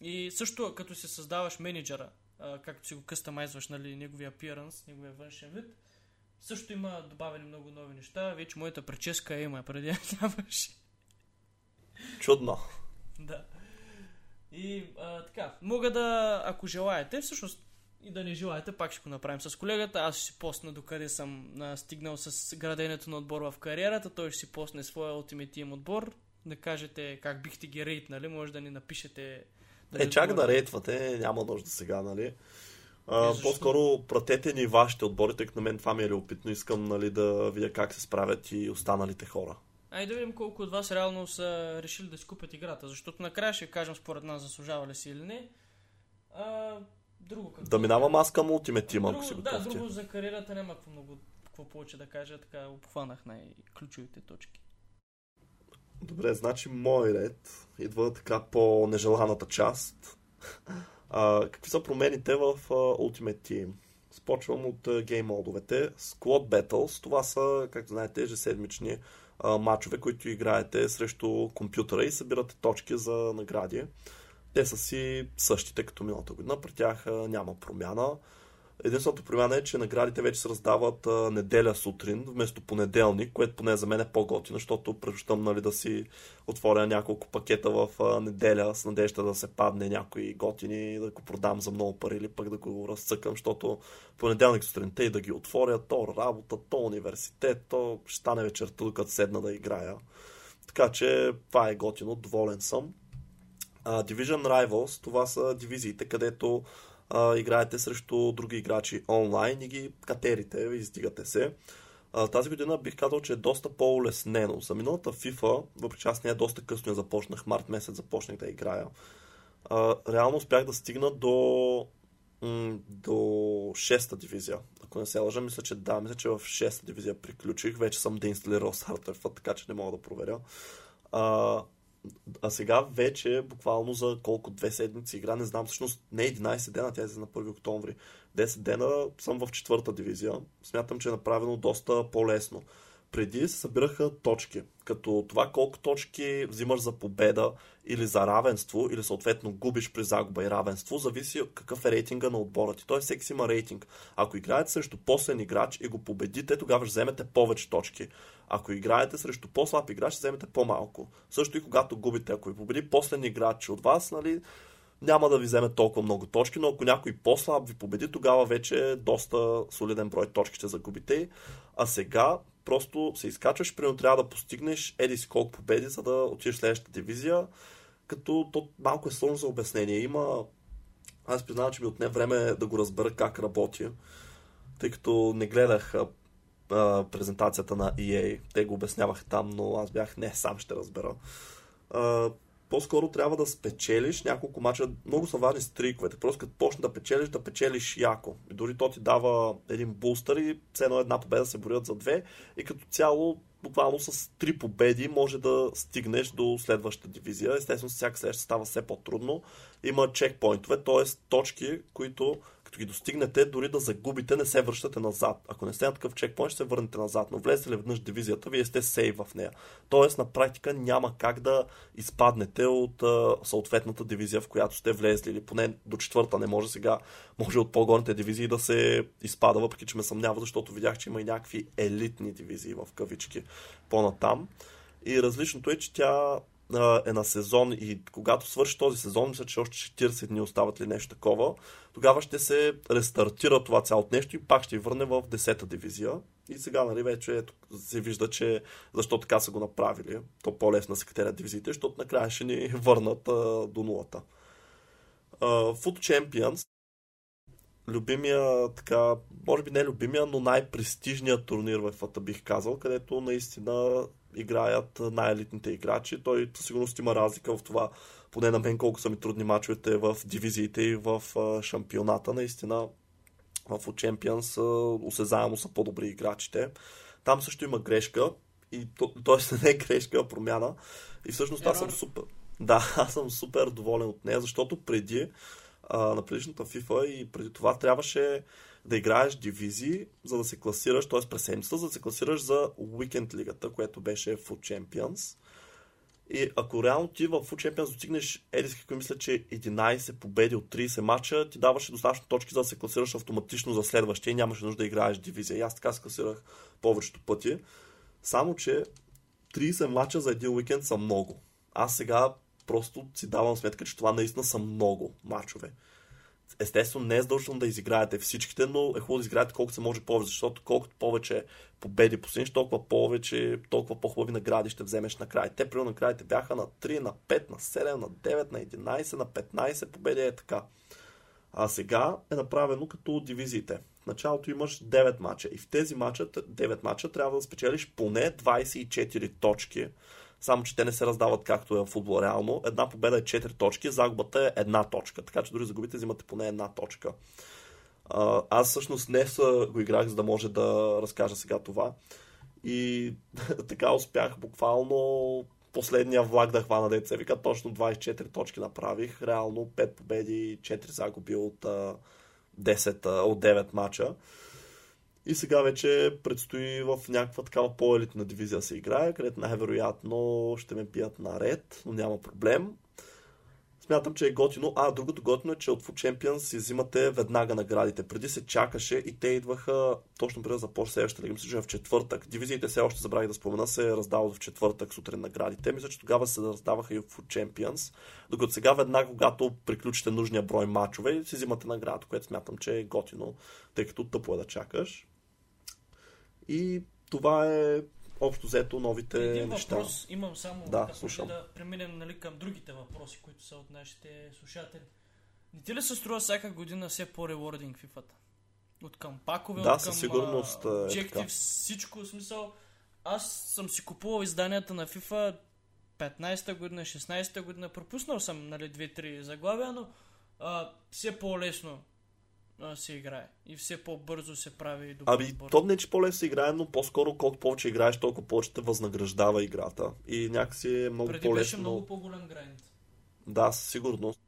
[0.00, 5.12] И също като се създаваш менеджера, а, както си го къстамайзваш, нали, неговия appearance, неговия
[5.12, 5.64] външен вид,
[6.40, 8.34] също има добавени много нови неща.
[8.34, 9.86] Вече моята прическа е има, преди
[10.22, 10.70] нямаше.
[12.20, 12.58] Чудно.
[13.18, 13.44] Да.
[14.52, 17.66] И а, така, мога да, ако желаете, всъщност
[18.02, 19.98] и да не желаете, пак ще го направим с колегата.
[19.98, 24.10] Аз ще си постна докъде съм а, стигнал с граденето на отбор в кариерата.
[24.10, 26.14] Той ще си постне своя Ultimate Team отбор.
[26.46, 28.28] Да кажете как бихте ги рейтнали.
[28.28, 29.44] Може да ни напишете.
[29.92, 32.34] Да е, чак да рейтвате, няма нужда сега, нали?
[33.06, 36.50] А, е, по-скоро пратете ни вашите отбори, тъй като на мен това ми е любопитно.
[36.50, 39.56] Искам нали, да видя как се справят и останалите хора.
[39.90, 43.52] Айде да видим колко от вас реално са решили да си купят играта, защото накрая
[43.52, 45.48] ще кажем според нас заслужава ли си или не.
[46.34, 46.76] А,
[47.20, 47.70] друго какво?
[47.70, 49.62] Да минавам аз към Ultimate Team, ако си готов.
[49.62, 54.60] Да, друго за кариерата няма какво много какво повече да кажа, така обхванах най-ключовите точки.
[56.06, 60.18] Добре, значи мой ред идва така по нежеланата част.
[61.10, 63.68] А, какви са промените в uh, Ultimate Team?
[64.10, 65.90] Спочвам от uh, гейм модовете.
[65.90, 68.98] Squad Battles, това са, както знаете, ежеседмични
[69.38, 73.84] uh, матчове, които играете срещу компютъра и събирате точки за награди
[74.56, 76.60] те са си същите като миналата година.
[76.60, 78.08] При тях няма промяна.
[78.84, 83.76] Единственото промяна е, че наградите вече се раздават а, неделя сутрин, вместо понеделник, което поне
[83.76, 86.04] за мен е по-готино, защото предпочитам нали, да си
[86.46, 91.22] отворя няколко пакета в а, неделя с надежда да се падне някой готини да го
[91.22, 93.78] продам за много пари или пък да го разцъкам, защото
[94.18, 99.10] понеделник сутринта и да ги отворя, то работа, то университет, то ще стане вечерта, докато
[99.10, 99.94] седна да играя.
[100.66, 102.94] Така че това е готино, доволен съм.
[103.84, 106.62] Uh, Division Rivals, това са дивизиите, където
[107.10, 111.52] uh, играете срещу други играчи онлайн и ги катерите, издигате се.
[112.12, 114.60] Uh, тази година бих казал, че е доста по-улеснено.
[114.60, 118.36] За миналата FIFA, въпреки че аз не е доста късно я започнах, март месец започнах
[118.36, 118.86] да играя,
[119.70, 121.86] uh, реално успях да стигна до,
[122.42, 123.10] м- до
[123.74, 124.58] 6-та дивизия.
[124.84, 127.78] Ако не се лъжа, мисля, че да, мисля, че в 6-та дивизия приключих.
[127.78, 130.40] Вече съм деинсталирал Starter, така че не мога да проверя.
[131.12, 131.64] Uh,
[132.42, 136.92] а сега вече, буквално за колко две седмици игра, не знам, всъщност не 11 дена,
[136.92, 137.96] тя е на 1 октомври.
[138.36, 140.32] 10 дена съм в четвърта дивизия.
[140.62, 142.62] Смятам, че е направено доста по-лесно.
[143.16, 147.52] Преди се събираха точки, като това колко точки взимаш за победа
[147.86, 152.38] или за равенство, или съответно губиш при загуба и равенство, зависи какъв е рейтинга на
[152.38, 152.86] отбора ти.
[152.86, 153.86] Той всеки си има рейтинг.
[154.16, 158.08] Ако играете срещу последен играч и го победите, тогава ще вземете повече точки.
[158.48, 161.08] Ако играете срещу по-слаб играч, ще вземете по-малко.
[161.30, 164.40] Също и когато губите, ако ви победи последен играч от вас, нали,
[165.02, 168.90] няма да ви вземе толкова много точки, но ако някой по-слаб ви победи, тогава вече
[168.90, 171.28] е доста солиден брой точки ще загубите.
[171.76, 176.10] А сега просто се изкачваш, примерно трябва да постигнеш еди си колко победи, за да
[176.10, 177.46] отидеш в следващата дивизия,
[178.06, 179.98] като то малко е сложно за обяснение.
[179.98, 180.44] Има...
[181.26, 183.88] Аз признавам, че ми отне време да го разбера как работи,
[184.78, 185.94] тъй като не гледах
[186.70, 188.40] а, презентацията на EA.
[188.54, 191.14] Те го обясняваха там, но аз бях не, сам ще разбера.
[191.90, 192.30] А,
[192.68, 194.88] по-скоро трябва да спечелиш няколко мача.
[195.06, 196.16] Много са важни стриковете.
[196.16, 198.36] Просто като почне да печелиш, да печелиш яко.
[198.50, 201.94] И дори то ти дава един бустър и все едно една победа се борят за
[201.94, 202.22] две.
[202.56, 207.56] И като цяло, буквално с три победи може да стигнеш до следващата дивизия.
[207.56, 209.42] Естествено, всяка следваща става все по-трудно.
[209.84, 211.04] Има чекпоинтове, т.е.
[211.28, 212.38] точки, които
[212.78, 215.36] като достигнете, дори да загубите, не се връщате назад.
[215.48, 217.28] Ако не сте на такъв чекпоинт, ще се върнете назад.
[217.30, 219.50] Но влезете ли веднъж дивизията, вие сте сейв в нея.
[219.88, 221.64] Тоест, на практика няма как да
[221.96, 225.30] изпаднете от а, съответната дивизия, в която сте влезли.
[225.30, 226.98] Или поне до четвърта не може сега.
[227.38, 231.20] Може от по-горните дивизии да се изпада, въпреки че ме съмнява, защото видях, че има
[231.20, 233.42] и някакви елитни дивизии в кавички
[233.88, 234.48] по-натам.
[235.06, 236.38] И различното е, че тя
[237.06, 240.86] е на сезон и когато свърши този сезон, мисля, че още 40 дни остават ли
[240.86, 241.54] нещо такова,
[241.92, 246.12] тогава ще се рестартира това цялото нещо и пак ще върне в 10-та дивизия.
[246.48, 248.62] И сега, нали, вече ето, се вижда, че
[248.94, 250.18] защо така са го направили.
[250.42, 254.22] То по-лесно се катерят дивизиите, защото накрая ще ни върнат а, до нулата.
[255.40, 256.66] Uh, Foot Champions
[257.88, 259.14] любимия, така,
[259.46, 264.06] може би не любимия, но най-престижният турнир в ФАТА бих казал, където наистина
[264.36, 266.22] играят най-елитните играчи.
[266.22, 267.90] Той със сигурност има разлика в това,
[268.30, 271.22] поне на мен колко са ми трудни мачовете в дивизиите и в
[271.62, 272.34] шампионата.
[272.34, 272.88] Наистина
[273.68, 274.60] в Champions
[275.06, 276.68] осезаемо са по-добри играчите.
[277.24, 278.30] Там също има грешка,
[278.72, 278.86] и
[279.24, 279.54] т.е.
[279.62, 280.74] не е грешка, а промяна.
[281.28, 282.22] И всъщност аз съм супер.
[282.60, 285.28] Да, аз съм супер доволен от нея, защото преди
[285.88, 288.42] а, на предишната FIFA и преди това трябваше
[288.86, 291.20] да играеш дивизии, за да се класираш, т.е.
[291.30, 295.36] през седмицата, за да се класираш за Weekend лигата, което беше Food Champions.
[296.30, 300.74] И ако реално ти в Food Champions достигнеш, Едис, какво мисля, че 11 победи от
[300.74, 304.64] 30 мача, ти даваше достатъчно точки, за да се класираш автоматично за следващия и нямаше
[304.64, 305.58] нужда да играеш дивизия.
[305.58, 306.42] И аз така се класирах
[306.82, 307.58] повечето пъти.
[308.22, 308.84] Само, че
[309.54, 311.42] 30 мача за един уикенд са много.
[311.74, 312.34] Аз сега
[312.66, 315.72] просто си давам сметка, че това наистина са много мачове.
[316.58, 320.00] Естествено, не е задължително да изиграете всичките, но е хубаво да изиграете колкото се може
[320.00, 321.44] повече, защото колкото повече
[321.80, 325.50] победи постигнеш, толкова повече, толкова по-хубави награди ще вземеш накрая.
[325.56, 329.26] Те, примерно, наградите бяха на 3, на 5, на 7, на 9, на 11, на
[329.26, 330.62] 15 победи е така.
[331.52, 333.78] А сега е направено като дивизиите.
[334.02, 338.30] В началото имаш 9 мача и в тези мача, 9 мача трябва да спечелиш поне
[338.30, 339.88] 24 точки,
[340.40, 342.62] само че те не се раздават както е в футбол реално.
[342.66, 346.48] Една победа е 4 точки, загубата е една точка, така че дори загубите взимате поне
[346.48, 347.12] една точка.
[348.50, 349.24] Аз всъщност не
[349.70, 351.92] го играх, за да може да разкажа сега това.
[352.64, 353.14] И
[353.68, 357.16] така успях буквално последния влак да хвана деца.
[357.16, 359.22] Вика, точно 24 точки направих.
[359.22, 361.66] Реално 5 победи, 4 загуби от
[362.60, 364.14] 10, от 9 мача.
[365.28, 370.84] И сега вече предстои в някаква такава по-елитна дивизия се играе, където най-вероятно ще ме
[370.84, 372.68] бият наред, но няма проблем.
[373.80, 374.72] смятам, че е готино.
[374.76, 378.02] А, другото готино е, че от Food Champions си взимате веднага наградите.
[378.08, 381.32] Преди се чакаше и те идваха точно преди да започне следващата лига.
[381.32, 382.28] Мисля, че в четвъртък.
[382.28, 385.72] Дивизиите все още забравих да спомена, се раздават в четвъртък сутрин наградите.
[385.72, 387.94] Мисля, че тогава се раздаваха и в Food Champions.
[388.30, 392.84] Докато сега веднага, когато приключите нужния брой мачове, си взимате награда, което смятам, че е
[392.84, 393.34] готино,
[393.74, 395.06] тъй като тъпо е да чакаш.
[396.48, 397.80] И това е
[398.20, 399.74] общо взето новите Един неща.
[399.76, 401.28] въпрос имам само, Да, слушам.
[401.28, 404.82] да преминем нали, към другите въпроси, които са от нашите слушатели.
[405.54, 408.14] Не ти ли се струва всяка година все по-ревординг FIFA-та?
[408.82, 411.28] От към пакове, Да, от към сигурност е Objective, така.
[411.28, 412.52] всичко, смисъл.
[413.04, 415.36] Аз съм си купувал изданията на FIFA
[415.98, 419.88] 15-та година, 16-та година, пропуснал съм нали, 2-3 заглавия, но
[420.38, 421.82] а, все по-лесно
[422.60, 425.50] а, се играе и все по-бързо се прави добър Ами, отбор.
[425.50, 429.44] то не, че по-лесно се играе, но по-скоро колко повече играеш, толкова повече те възнаграждава
[429.44, 429.90] играта.
[430.08, 431.40] И някакси е много Преди по-лесно.
[431.40, 432.62] беше много по-голям грайнд.
[433.26, 434.20] Да, със сигурност.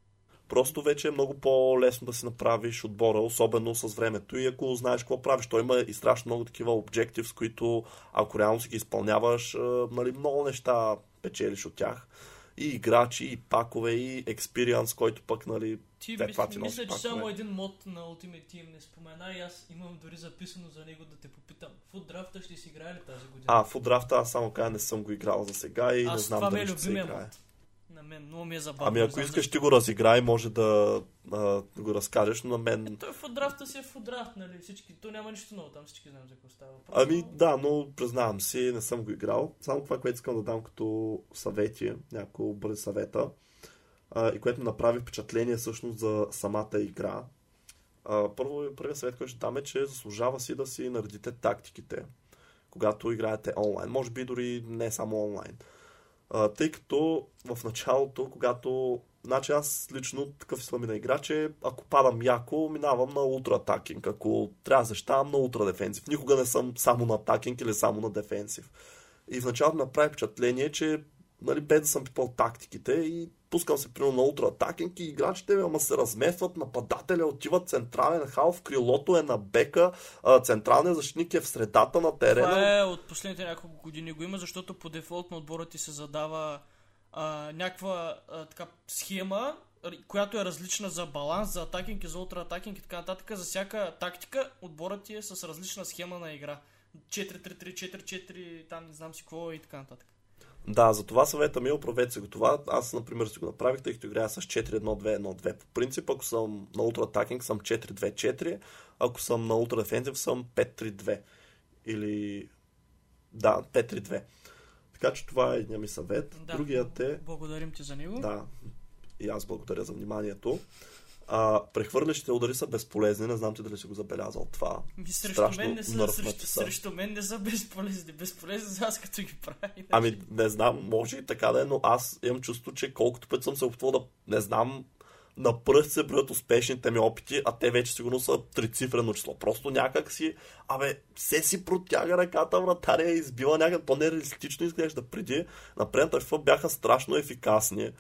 [0.49, 5.03] Просто вече е много по-лесно да си направиш отбора, особено с времето и ако знаеш
[5.03, 5.47] какво правиш.
[5.47, 10.13] Той има и страшно много такива objectives, които ако реално си ги изпълняваш, а, нали,
[10.13, 12.09] много неща печелиш от тях.
[12.57, 16.83] И играчи, и пакове, и experience, който пък, нали, Ти Те мис, това ти мисля,
[16.83, 17.31] че пак, само бе.
[17.33, 21.17] един мод на Ultimate Team не спомена и аз имам дори записано за него да
[21.17, 21.71] те попитам.
[21.91, 23.45] Фут драфта ще си играе ли тази година?
[23.47, 26.27] А, в драфта аз само кажа, не съм го играл за сега и не аз
[26.27, 27.05] знам това ми е дали ще се играе.
[27.21, 27.39] мод.
[27.91, 28.87] На мен много ми е забавно.
[28.89, 32.59] Ами не ако знам искаш ти го разиграй, може да, а, го разкажеш, но на
[32.59, 32.97] мен...
[32.97, 34.59] Той фут драфта си е фут драфт, нали?
[34.59, 36.73] Всички, то няма нищо ново, там всички знаем за какво става.
[36.73, 36.97] въпрос.
[37.03, 39.55] Ами да, но признавам си, не съм го играл.
[39.61, 43.29] Само това, което искам да дам като съвети, няколко бързи съвета,
[44.11, 47.25] а, и което направи впечатление всъщност за самата игра.
[48.05, 52.05] А, първо, първият съвет, който ще дам е, че заслужава си да си наредите тактиките,
[52.71, 53.91] когато играете онлайн.
[53.91, 55.57] Може би дори не само онлайн.
[56.31, 59.01] А, тъй като в началото, когато...
[59.25, 64.07] Значи аз лично такъв съм на игра, че ако падам яко, минавам на ултра атакинг.
[64.07, 66.07] Ако трябва да защитавам на ултра дефенсив.
[66.07, 68.71] Никога не съм само на атакинг или само на дефенсив.
[69.29, 71.05] И в началото направи впечатление, че
[71.43, 75.57] нали, без да съм пипал тактиките и пускам се примерно на ултра атакинг и играчите
[75.57, 79.93] ми ама се разместват, нападателя отиват централен халф, крилото е на бека,
[80.43, 82.49] централният защитник е в средата на терена.
[82.49, 85.91] Това е от последните няколко години го има, защото по дефолт на отбора ти се
[85.91, 86.61] задава
[87.13, 89.57] а, някаква а, така схема,
[90.09, 93.37] която е различна за баланс, за атакинг и за ултра атакинг и така нататък.
[93.37, 96.61] За всяка тактика отборът ти е с различна схема на игра.
[97.11, 100.09] 4-3-3, 4-4, там не знам си какво и така нататък.
[100.69, 102.59] Да, за това съвета ми е, оправете се го това.
[102.67, 105.57] Аз, например, си го направих, тъй като играя с 4-1-2-1-2.
[105.57, 108.61] По принцип, ако съм на ултра атакинг, съм 4-2-4.
[108.99, 111.21] Ако съм на ултра дефенсив, съм 5-3-2.
[111.87, 112.49] Или...
[113.33, 114.23] Да, 5-3-2.
[114.93, 116.37] Така че това е едния ми съвет.
[116.47, 116.57] Да.
[116.57, 117.19] Другият е...
[117.27, 118.21] Благодарим ти за него.
[118.21, 118.45] Да,
[119.21, 120.59] и аз благодаря за вниманието.
[121.31, 123.27] А, прехвърлящите удари са безполезни.
[123.27, 124.83] Не знам ти дали си го забелязал това.
[124.99, 126.61] Ми срещу Страшно мен не са, срещу, са.
[126.61, 128.13] срещу мен не са безполезни.
[128.13, 129.73] Безполезни са аз като ги правя.
[129.77, 129.89] иначе.
[129.91, 133.45] Ами, не знам, може и така да е, но аз имам чувство, че колкото път
[133.45, 134.85] съм се опитвал да, не знам,
[135.39, 139.39] на пръст се броят успешните ми опити, а те вече сигурно са трицифрено число.
[139.39, 140.35] Просто някак си,
[140.69, 145.03] абе, се си протяга ръката, вратаря е избила някак по-нереалистично изглежда.
[145.03, 145.45] Преди
[145.79, 147.91] на предната бяха страшно ефикасни.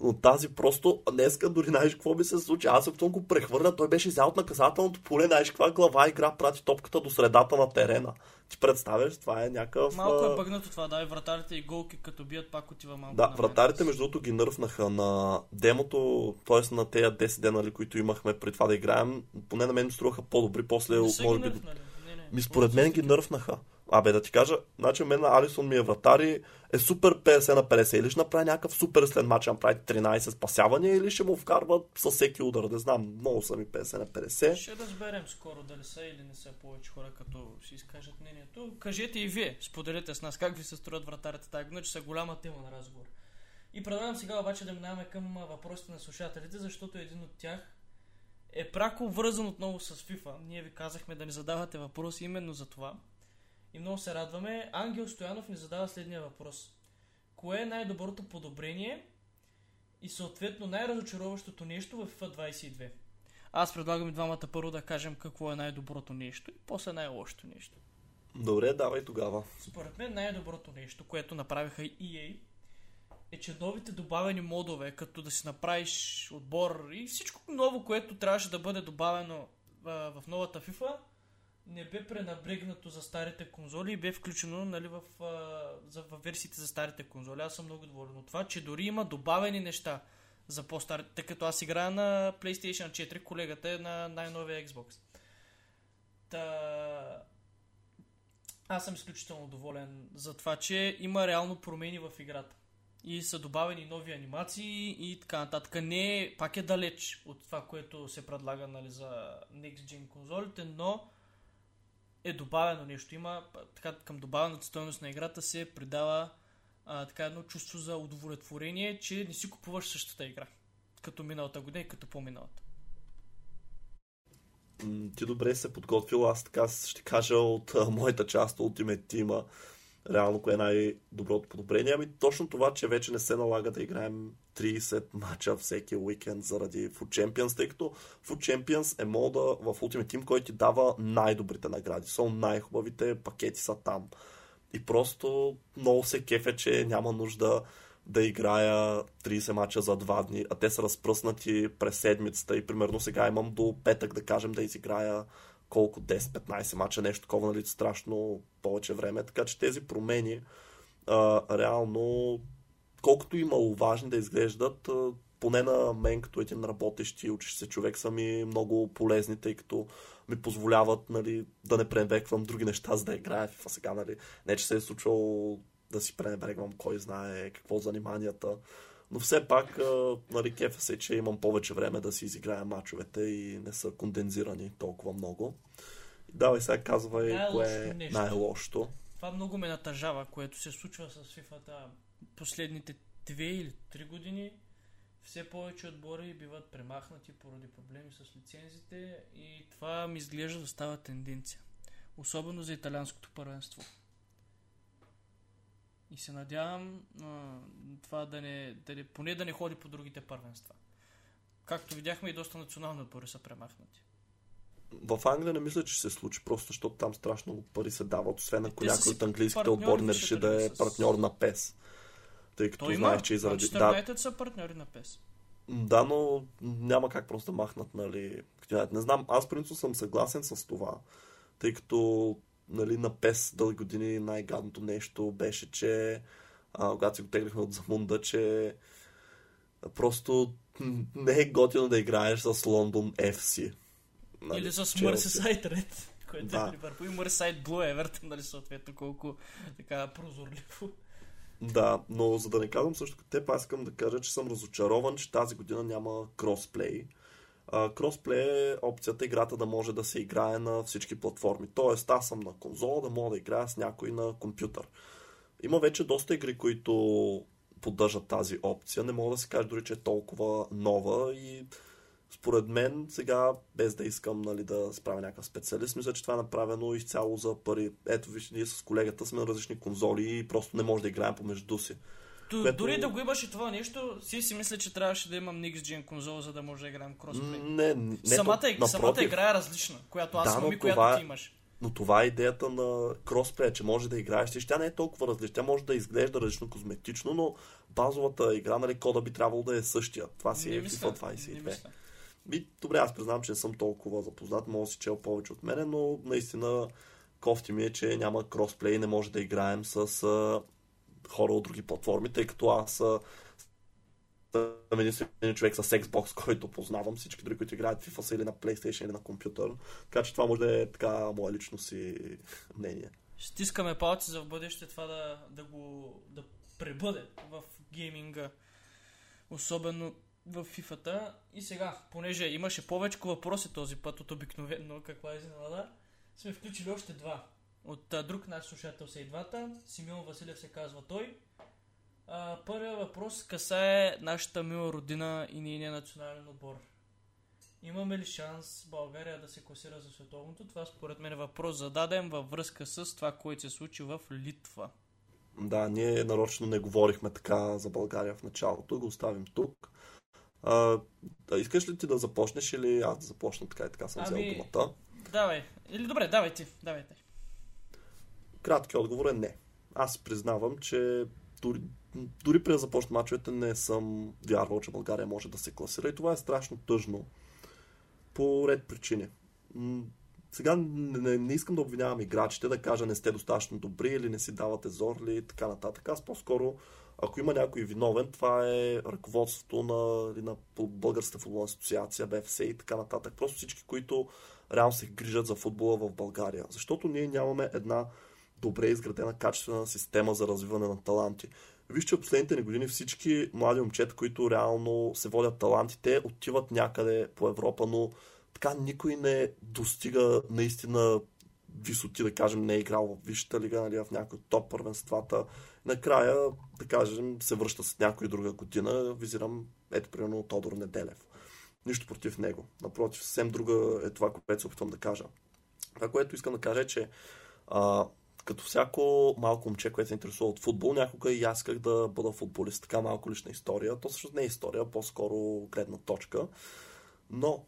[0.00, 2.66] Но тази просто, днеска дори знаеш какво ми се случи.
[2.66, 6.64] Аз като го прехвърля, той беше взял от наказателното поле, знаеш каква глава игра прати
[6.64, 8.12] топката до средата на терена.
[8.48, 9.96] Ти представяш, това е някакъв...
[9.96, 13.16] Малко е бъгнато това, да, и вратарите и голки като бият пак отива малко.
[13.16, 16.74] да, вратарите между другото ги нърфнаха на демото, т.е.
[16.74, 19.92] на тези 10 дена, нали, които имахме при това да играем, поне на мен ми
[19.92, 21.48] струваха по-добри, после Не може би...
[21.48, 22.28] Не, не.
[22.32, 23.56] Ми според мен ги нърфнаха.
[23.92, 27.54] Абе да ти кажа, значи мен на Алисон ми е вратар и е супер 50
[27.54, 27.98] на 50.
[27.98, 32.14] Или ще направи някакъв супер след мача, направи 13 спасявания или ще му вкарват със
[32.14, 32.64] всеки удар.
[32.64, 34.56] Не знам, много са ми 50 на 50.
[34.56, 38.72] Ще разберем скоро дали са или не са повече хора, като си изкажат мнението.
[38.78, 42.00] Кажете и вие, споделете с нас как ви се строят вратарите тази година, че са
[42.00, 43.04] голяма тема на разговор.
[43.74, 47.60] И предлагам сега обаче да минаваме към въпросите на слушателите, защото един от тях
[48.52, 50.32] е прако вързан отново с FIFA.
[50.46, 52.94] Ние ви казахме да ни задавате въпроси именно за това.
[53.76, 54.70] И много се радваме.
[54.72, 56.72] Ангел Стоянов ни задава следния въпрос.
[57.36, 59.06] Кое е най-доброто подобрение
[60.02, 62.90] и съответно най-разочароващото нещо в FIFA 22?
[63.52, 67.78] Аз предлагам и двамата първо да кажем какво е най-доброто нещо и после най-лошото нещо.
[68.34, 69.44] Добре, давай тогава.
[69.60, 72.36] Според мен най-доброто нещо, което направиха EA,
[73.32, 78.50] е, че новите добавени модове, като да си направиш отбор и всичко ново, което трябваше
[78.50, 79.48] да бъде добавено
[79.84, 80.96] а, в новата FIFA,
[81.66, 85.02] не бе пренабрегнато за старите конзоли и бе включено нали, в,
[85.88, 87.40] за, в версиите за старите конзоли.
[87.40, 90.00] Аз съм много доволен от това, че дори има добавени неща
[90.48, 94.98] за по-стар, тъй като аз играя на PlayStation 4, колегата е на най-новия Xbox.
[96.28, 97.22] Та...
[98.68, 102.56] Аз съм изключително доволен за това, че има реално промени в играта.
[103.04, 105.82] И са добавени нови анимации и така нататък.
[105.82, 111.10] Не, пак е далеч от това, което се предлага нали, за Next Gen конзолите, но
[112.26, 113.14] е добавено нещо.
[113.14, 116.30] Има така, към добавената стоеност на играта се придава
[116.86, 120.46] а, така едно чувство за удовлетворение, че не си купуваш същата игра.
[121.02, 122.62] Като миналата година и като по-миналата.
[125.16, 129.44] Ти добре се подготвил, аз така ще кажа от а, моята част от Ultimate Team
[130.10, 131.92] реално кое е най-доброто подобрение.
[131.92, 136.90] Ами точно това, че вече не се налага да играем 30 мача всеки уикенд заради
[136.90, 137.92] Food Champions, тъй като
[138.26, 142.08] Food Champions е мода в Ultimate Team, който ти дава най-добрите награди.
[142.08, 144.08] Са най-хубавите пакети са там.
[144.72, 147.62] И просто много се кефе, че няма нужда
[148.06, 153.00] да играя 30 мача за два дни, а те са разпръснати през седмицата и примерно
[153.00, 155.24] сега имам до петък да кажем да изиграя
[155.68, 159.22] колко 10-15 мача, нещо такова, нали, страшно повече време.
[159.22, 160.40] Така че тези промени
[161.06, 162.40] а, реално,
[163.02, 165.10] колкото и маловажни да изглеждат, а,
[165.40, 169.54] поне на мен като един работещ и учещ се човек са ми много полезни, тъй
[169.54, 169.86] като
[170.28, 173.94] ми позволяват нали, да не пренебрегвам други неща, за да играя FIFA сега.
[173.94, 174.16] Нали.
[174.46, 175.58] Не, че се е случвало
[175.90, 178.56] да си пренебрегвам кой знае какво заниманията.
[179.10, 179.78] Но все пак,
[180.30, 184.70] нали, кефа се, че имам повече време да си изиграя мачовете и не са кондензирани
[184.78, 185.54] толкова много.
[186.28, 188.88] Давай сега казвай най кое е най-лошото.
[189.16, 191.86] Това много ме натъжава, което се случва с FIFA
[192.36, 192.94] последните
[193.26, 194.52] две или три години.
[195.22, 200.96] Все повече отбори биват премахнати поради проблеми с лицензите и това ми изглежда да става
[200.96, 201.60] тенденция.
[202.16, 203.82] Особено за италианското първенство.
[206.10, 207.58] И се надявам а,
[208.02, 210.74] това да не, да не, поне да не ходи по другите първенства.
[211.64, 214.02] Както видяхме и доста национални отбори са премахнати.
[214.92, 218.40] В Англия не мисля, че се случи, просто защото там страшно много пари се дават,
[218.40, 220.78] освен ако някой от английските отбори не реши да е с...
[220.78, 221.76] партньор на ПЕС.
[222.56, 223.68] Тъй като знаеш, че и заради...
[223.68, 225.20] Да, са партньори на ПЕС.
[225.68, 228.42] Да, но няма как просто да махнат, нали...
[228.92, 230.98] Не знам, аз принцип съм съгласен с това,
[231.58, 232.38] тъй като
[232.68, 236.22] нали, на PES дълги години най-гадното нещо беше, че
[236.74, 238.74] а, когато си го теглихме от Замунда, че
[239.94, 240.54] просто
[241.14, 243.74] не е готино да играеш с Лондон FC.
[244.42, 246.68] Нали, Или с Мърсисайд Ред, което да.
[246.68, 247.04] е Ливърпул.
[247.04, 249.36] И Мърсисайд Блу Евертън, нали, съответно, колко
[249.76, 250.92] така прозорливо.
[251.60, 254.48] Да, но за да не казвам също като теб, аз искам да кажа, че съм
[254.48, 257.06] разочарован, че тази година няма кросплей
[257.94, 261.68] кросплей е опцията играта да може да се играе на всички платформи.
[261.74, 264.88] Тоест, аз съм на конзола, да мога да играя с някой на компютър.
[265.62, 267.44] Има вече доста игри, които
[267.80, 269.04] поддържат тази опция.
[269.04, 271.66] Не мога да се кажа дори, че е толкова нова и
[272.30, 276.36] според мен сега, без да искам нали, да справя някакъв специалист, мисля, че това е
[276.36, 277.92] направено изцяло за пари.
[278.08, 281.34] Ето, виж, ние с колегата сме на различни конзоли и просто не може да играем
[281.34, 281.96] помежду си.
[282.50, 282.76] Д- което...
[282.76, 286.04] Дори да го имаше това нещо, си си мисля, че трябваше да имам Next Gen
[286.04, 287.58] конзола, за да може да играем кросплей.
[287.58, 291.16] Не, не, самата, то, самата игра е различна, която аз да, имам и която това...
[291.16, 291.52] ти имаш.
[291.80, 294.66] Но това е идеята на кросплея, че може да играеш.
[294.66, 295.54] Тя не е толкова различна.
[295.54, 297.54] Тя може да изглежда различно козметично, но
[297.90, 300.26] базовата игра, нали, кода би трябвало да е същия.
[300.38, 301.76] Това си не е мисля, FIFA 22.
[302.46, 305.62] Би, добре, аз признавам, че не съм толкова запознат, мога да си чел повече от
[305.62, 306.88] мене, но наистина
[307.40, 310.22] кофти ми е, че няма кросплей, не може да играем с
[311.28, 313.02] хора от други платформи, тъй като аз
[314.56, 317.16] съм единствения човек с Xbox, който познавам.
[317.16, 319.70] Всички други, които играят FIFA са или на PlayStation, или на компютър.
[320.10, 322.16] Така че това може да е така мое лично си
[322.76, 323.10] мнение.
[323.38, 326.44] Стискаме палци за в бъдеще това да, да го да
[326.78, 327.62] пребъде в
[327.92, 328.50] гейминга.
[329.50, 330.14] Особено
[330.46, 331.34] в FIFA-та.
[331.54, 335.90] И сега, понеже имаше повече въпроси този път от обикновено, каква е изненада,
[336.36, 337.46] сме включили още два.
[337.86, 339.70] От а, друг наш слушател са и двата.
[339.84, 341.36] Симеон Василев се казва той.
[342.26, 346.76] А, първият въпрос касае нашата мила родина и нейния национален отбор.
[347.82, 350.66] Имаме ли шанс България да се класира за световното?
[350.66, 354.90] Това според мен е въпрос зададен във връзка с това, което се случи в Литва.
[355.60, 359.90] Да, ние нарочно не говорихме така за България в началото, го оставим тук.
[360.62, 364.22] А, да, искаш ли ти да започнеш или аз да започна така и така съм
[364.26, 364.94] ами, взел думата?
[365.32, 365.64] Давай.
[365.88, 366.66] Или добре, давай ти.
[366.82, 367.25] Давай ти.
[368.66, 369.56] Краткият отговор е не.
[369.94, 371.26] Аз признавам, че
[371.62, 371.80] дори,
[372.44, 376.14] дори при да започнат мачовете не съм вярвал, че България може да се класира и
[376.14, 377.24] това е страшно тъжно
[378.34, 379.28] по ред причини.
[380.52, 384.28] Сега не, не, не искам да обвинявам играчите, да кажа не сте достатъчно добри или
[384.28, 386.08] не си давате зорли и така нататък.
[386.08, 386.74] Аз по-скоро,
[387.22, 392.96] ако има някой виновен, това е ръководството на, на Българската футболна асоциация, БФС и така
[392.96, 393.34] нататък.
[393.36, 394.28] Просто всички, които
[394.74, 396.64] реално се грижат за футбола в България.
[396.70, 398.06] Защото ние нямаме една
[398.60, 401.48] добре изградена качествена система за развиване на таланти.
[401.90, 407.48] Вижте, последните ни години всички млади момчета, които реално се водят талантите, отиват някъде по
[407.48, 408.10] Европа, но
[408.54, 411.20] така никой не достига наистина
[411.82, 415.44] висоти, да кажем, не е играл в Висшата лига, нали, в някои топ първенствата.
[415.84, 416.36] Накрая,
[416.78, 419.14] да кажем, се връща с някоя друга година.
[419.14, 421.26] Визирам, ето, примерно, Тодор Неделев.
[421.86, 422.66] Нищо против него.
[422.82, 425.24] Напротив, съвсем друга е това, което се опитвам да кажа.
[425.94, 427.08] Това, което искам да кажа е, че
[427.66, 428.06] а,
[428.46, 432.32] като всяко малко момче, което се интересува от футбол, някога и аз исках да бъда
[432.32, 432.82] футболист.
[432.82, 434.00] Така малко лична история.
[434.00, 436.48] То също не е история, по-скоро гледна точка.
[437.30, 437.64] Но,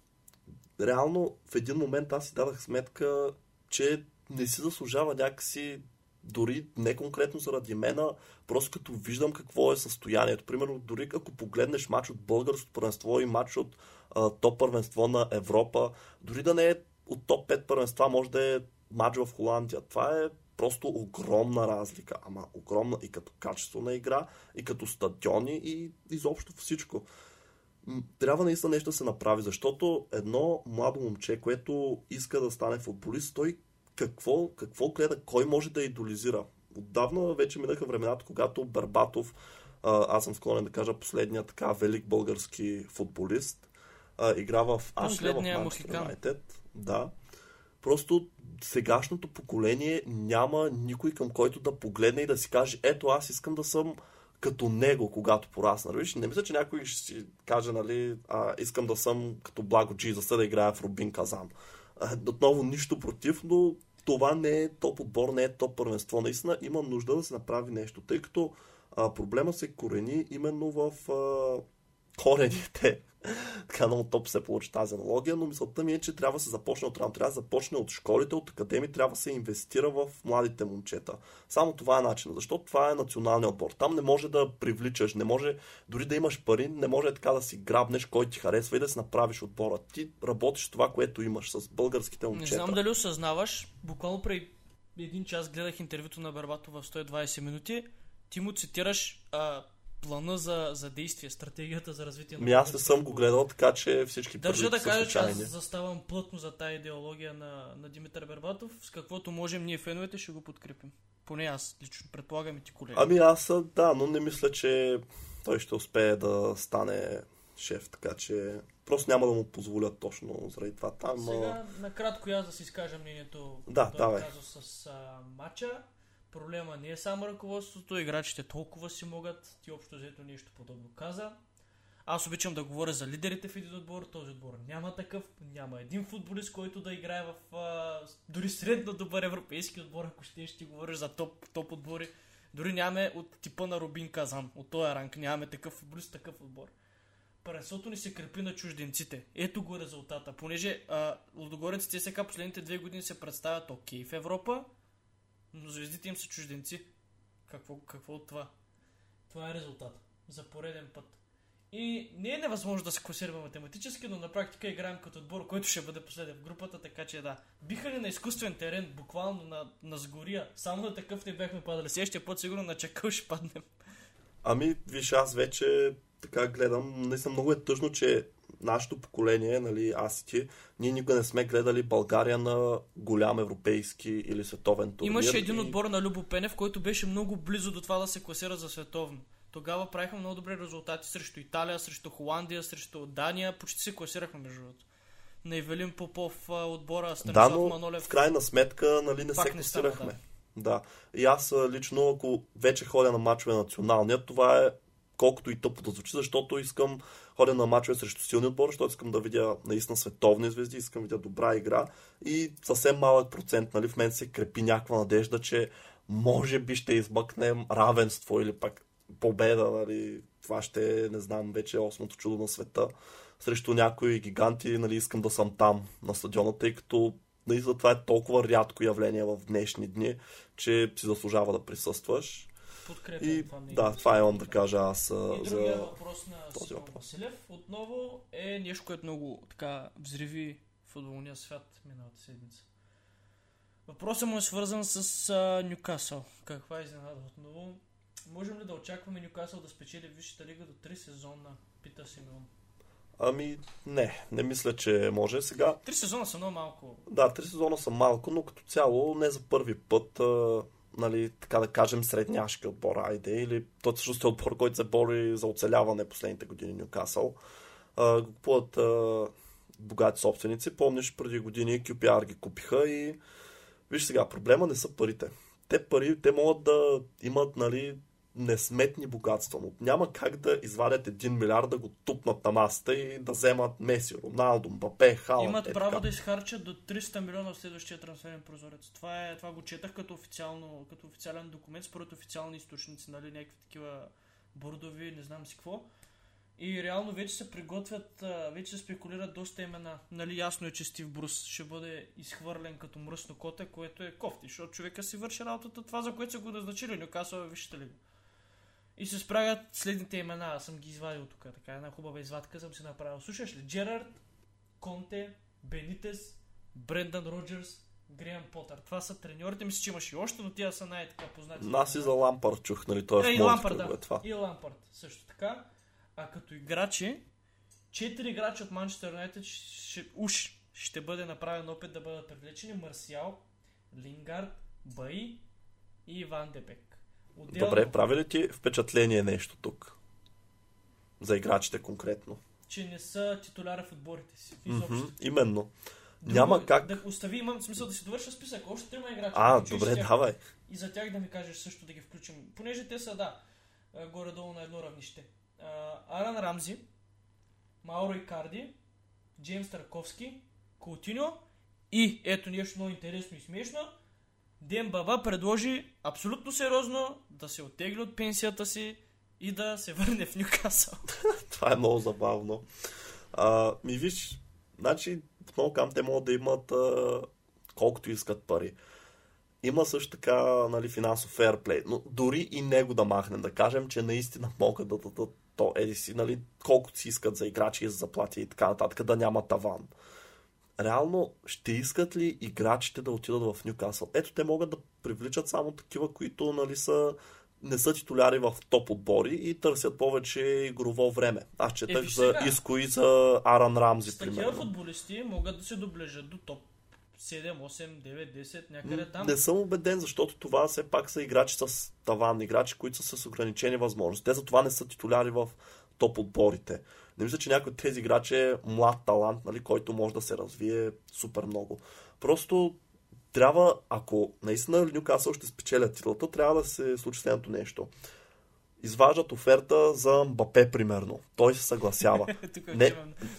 [0.80, 3.30] реално, в един момент аз си дадах сметка,
[3.68, 5.80] че не си заслужава някакси
[6.24, 8.10] дори не конкретно заради мена,
[8.46, 10.44] просто като виждам какво е състоянието.
[10.44, 13.76] Примерно, дори ако погледнеш матч от българското първенство и матч от
[14.10, 15.90] а, топ първенство на Европа,
[16.22, 16.74] дори да не е
[17.06, 18.60] от топ 5 първенства, може да е
[18.90, 19.80] матч в Холандия.
[19.80, 20.28] Това е
[20.58, 22.14] просто огромна разлика.
[22.26, 27.02] Ама огромна и като качество на игра, и като стадиони, и изобщо всичко.
[28.18, 33.34] Трябва наистина нещо да се направи, защото едно младо момче, което иска да стане футболист,
[33.34, 33.58] той
[33.96, 36.44] какво, какво гледа, кой може да идолизира.
[36.78, 39.34] Отдавна вече минаха времената, когато Барбатов,
[39.82, 43.68] аз съм склонен да кажа последния така велик български футболист,
[44.36, 46.60] игра в Англия, в Манчестър Юнайтед.
[46.74, 47.10] Да.
[47.82, 48.26] Просто
[48.62, 53.54] сегашното поколение няма никой към който да погледне и да си каже, ето аз искам
[53.54, 53.94] да съм
[54.40, 55.92] като него, когато порасна.
[55.92, 59.94] Виж, не мисля, че някой ще си каже, нали, а, искам да съм като Благо
[59.96, 61.48] Джизаса да играя в Рубин Казан.
[62.28, 63.74] Отново нищо против, но
[64.04, 66.20] това не е топ отбор, не е топ първенство.
[66.20, 68.52] Наистина има нужда да се направи нещо, тъй като
[68.96, 71.62] а, проблема се корени именно в а,
[72.22, 73.00] корените
[73.68, 76.50] така много топ се получи тази аналогия, но мисълта ми е, че трябва да се
[76.50, 77.12] започне от рано.
[77.12, 81.12] Трябва да започне от школите, от академии, трябва да се инвестира в младите момчета.
[81.48, 83.70] Само това е начин, защото това е националният отбор.
[83.70, 85.56] Там не може да привличаш, не може
[85.88, 88.88] дори да имаш пари, не може така да си грабнеш кой ти харесва и да
[88.88, 89.78] си направиш отбора.
[89.92, 92.56] Ти работиш това, което имаш с българските момчета.
[92.56, 94.48] Не знам дали осъзнаваш, буквално преди
[94.98, 97.84] един час гледах интервюто на Барбато в 120 минути.
[98.30, 99.64] Ти му цитираш а,
[100.00, 103.74] плана за, за действие, стратегията за развитие на Ми аз не съм го гледал, така
[103.74, 108.26] че всички Държа да кажа, че аз заставам плътно за тази идеология на, на Димитър
[108.26, 108.72] Бербатов.
[108.82, 110.92] С каквото можем ние феновете ще го подкрепим.
[111.24, 112.96] Поне аз лично предполагам и ти колеги.
[113.00, 115.00] Ами аз да, но не мисля, че
[115.44, 117.20] той ще успее да стане
[117.56, 120.90] шеф, така че просто няма да му позволят точно заради това.
[120.90, 124.22] Там, Сега, накратко аз да си изкажа мнението, да, давай.
[124.40, 125.82] с а, матча.
[126.30, 131.32] Проблема не е само ръководството, играчите толкова си могат, ти общо взето нещо подобно каза.
[132.06, 135.24] Аз обичам да говоря за лидерите в един отбор, този отбор няма такъв,
[135.54, 140.46] няма един футболист, който да играе в а, дори средно добър европейски отбор, ако ще
[140.46, 142.08] ще говориш за топ, топ отбори.
[142.54, 146.68] Дори нямаме от типа на Рубин Казан, от този ранг, нямаме такъв футболист, такъв отбор.
[147.44, 149.24] Паренството ни се крепи на чужденците.
[149.34, 150.32] Ето го резултата.
[150.32, 154.64] Понеже а, лудогореците сега последните две години се представят окей в Европа,
[155.62, 156.84] но звездите им са чужденци.
[157.46, 158.50] Какво, какво от това?
[159.28, 160.00] Това е резултат.
[160.28, 161.18] За пореден път.
[161.72, 165.68] И не е невъзможно да се класираме математически, но на практика играем като отбор, който
[165.68, 167.36] ще бъде последен в групата, така че да.
[167.62, 171.88] Биха ли на изкуствен терен, буквално на, на сгория, само на такъв не бяхме падали.
[171.88, 173.62] Следващия път сигурно на чакъл ще паднем.
[174.44, 178.26] Ами, виж, аз вече така гледам, наистина много е тъжно, че
[178.60, 184.10] нашето поколение, нали, аз и ти, ние никога не сме гледали България на голям европейски
[184.10, 185.10] или световен турнир.
[185.10, 185.60] Имаше един и...
[185.60, 189.18] отбор на Любо Пенев, който беше много близо до това да се класира за световно.
[189.50, 193.58] Тогава правихме много добри резултати срещу Италия, срещу Холандия, срещу Дания.
[193.58, 194.84] Почти се класирахме между другото.
[195.44, 198.02] На Ивелин Попов отбора, Станислав да, но Манолев.
[198.02, 200.12] в крайна сметка нали, не се класирахме.
[200.56, 200.70] Да.
[200.70, 200.82] да.
[201.14, 204.70] И аз лично, ако вече ходя на мачове националния, това е
[205.18, 206.98] колкото и тъпо да звучи, защото искам
[207.36, 211.06] ходя на мачове срещу силни отбори, защото искам да видя наистина световни звезди, искам да
[211.06, 211.86] видя добра игра
[212.24, 215.70] и съвсем малък процент, нали, в мен се крепи някаква надежда, че
[216.08, 218.86] може би ще измъкнем равенство или пак
[219.20, 222.88] победа, нали, това ще е, не знам, вече осмото чудо на света.
[223.40, 227.14] Срещу някои гиганти, нали, искам да съм там на стадиона, тъй като
[227.46, 230.14] наистина това е толкова рядко явление в днешни дни,
[230.56, 232.47] че си заслужава да присъстваш.
[232.88, 235.10] Подкрепям и, това Да, това имам да кажа аз
[235.44, 236.94] и за въпрос на този въпрос.
[236.94, 242.64] Василев отново е нещо, което много така взриви футболния свят миналата седмица.
[243.88, 246.24] Въпросът му е свързан с а, Нюкасъл.
[246.44, 247.78] Каква е изненада отново?
[248.32, 251.50] Можем ли да очакваме Нюкасъл да спечели Висшата лига до 3 сезона?
[251.82, 252.46] Пита Симеон.
[253.18, 255.42] Ами, не, не мисля, че може.
[255.42, 256.96] Сега, Три сезона са много малко.
[257.10, 260.62] да, три сезона са малко, но като цяло не за първи път, а,
[260.98, 265.36] нали, така да кажем, средняшки отбор, айде, или той всъщност е отбор, който се бори
[265.36, 267.34] за оцеляване последните години Нюкасъл.
[267.96, 268.78] А, го купуват
[269.78, 270.76] богати собственици.
[270.76, 273.18] Помниш, преди години QPR ги купиха и
[273.90, 275.26] виж сега, проблема не са парите.
[275.68, 277.96] Те пари, те могат да имат, нали,
[278.38, 283.18] несметни богатства, но няма как да извадят 1 милиард да го тупнат на масата и
[283.18, 285.48] да вземат Меси, Роналдо, Мбапе, Халанд.
[285.48, 286.00] Имат е право така.
[286.00, 288.90] да изхарчат до 300 милиона в следващия трансферен прозорец.
[288.94, 293.56] Това, е, това го четах като, официално, като официален документ, според официални източници, нали, някакви
[293.62, 294.02] такива
[294.56, 295.84] бордови, не знам си какво.
[296.60, 299.98] И реално вече се приготвят, вече се спекулират доста имена.
[300.12, 304.46] Нали, ясно е, че Стив Брус ще бъде изхвърлен като мръсно коте, което е кофти,
[304.48, 307.88] защото човека си върши работата, това за което са го назначили, Нюкасъл е вижте ли.
[308.98, 312.74] И се справят следните имена, аз съм ги извадил тук, така една хубава извадка съм
[312.74, 313.20] си направил.
[313.20, 313.62] Слушаш ли?
[313.66, 314.20] Джерард,
[314.80, 316.38] Конте, Бенитес,
[316.76, 318.78] Брендан Роджерс, Греъм Потър.
[318.78, 319.64] Това са треньорите.
[319.64, 321.66] Мисля, че имаш и още, но тия са най-така познати.
[321.74, 324.00] Аз и за Лампард чух, нали, той е Е, и Лампард, да.
[324.00, 324.20] това.
[324.24, 325.64] И Лампард също така.
[326.16, 327.22] А като играчи,
[327.90, 329.44] четири играчи от Манчестър Юнайтед
[330.14, 332.74] уж ще бъде направен опит да бъдат привлечени.
[332.74, 333.40] Марсиал,
[333.96, 334.52] Лингард,
[334.84, 335.38] Баи
[336.06, 336.87] и Иван Дебек.
[337.38, 339.94] Отделно, Добре, прави ли ти впечатление нещо тук?
[341.20, 342.38] За играчите конкретно.
[342.68, 344.54] че не са титуляри в отборите си.
[344.66, 345.70] Мгм, именно.
[346.22, 346.86] Друго, Няма как.
[346.86, 348.70] Да остави, имам смисъл да си довърша списък.
[348.70, 349.32] Още трима играчи.
[349.36, 350.32] А, Включи добре, давай.
[350.70, 352.34] И за тях да ми кажеш също да ги включим.
[352.56, 353.40] Понеже те са, да,
[354.12, 355.24] горе-долу на едно равнище.
[356.08, 356.78] Аран Рамзи,
[357.84, 358.74] Мауро Икарди,
[359.42, 360.40] Джеймс Тарковски,
[360.78, 361.38] Култиньо
[361.92, 363.78] и ето нещо много интересно и смешно.
[364.60, 368.96] Ден Баба предложи абсолютно сериозно да се оттегли от пенсията си
[369.40, 370.98] и да се върне в Нюкасъл.
[371.50, 372.64] Това е много забавно.
[373.32, 374.40] А, ми виж,
[374.78, 377.20] значи в много кам те могат да имат а,
[377.74, 378.72] колкото искат пари.
[379.62, 384.02] Има също така нали, финансов фейрплей, но дори и него да махнем, да кажем, че
[384.02, 388.40] наистина могат да дадат то, еди си, нали, колкото си искат за играчи за заплати
[388.40, 389.88] и така нататък, да няма таван.
[390.80, 394.10] Реално, ще искат ли играчите да отидат в Ньюкасъл?
[394.14, 397.14] Ето, те могат да привличат само такива, които нали, са,
[397.62, 401.40] не са титуляри в топ отбори и търсят повече игрово време.
[401.58, 402.34] Аз четах виж за.
[402.46, 404.62] Иско и за Аран Рамзи, С такива примерно.
[404.62, 406.58] футболисти могат да се доближат до топ
[407.18, 409.26] 7, 8, 9, 10, някъде там.
[409.26, 413.26] Не съм убеден, защото това все пак са играчи с таван, играчи, които са с
[413.26, 414.24] ограничени възможности.
[414.24, 415.48] Те затова не са титуляри в
[415.98, 416.80] топ отборите.
[417.18, 420.36] Не мисля, че някой от тези играчи е млад талант, нали, който може да се
[420.36, 421.78] развие супер много.
[422.20, 422.74] Просто
[423.32, 427.86] трябва, ако наистина Нюкасъл ще спечелят титлата, трябва да се случи следното нещо.
[428.82, 431.20] Изваждат оферта за Мбапе, примерно.
[431.36, 432.26] Той се съгласява.
[432.74, 432.94] Не,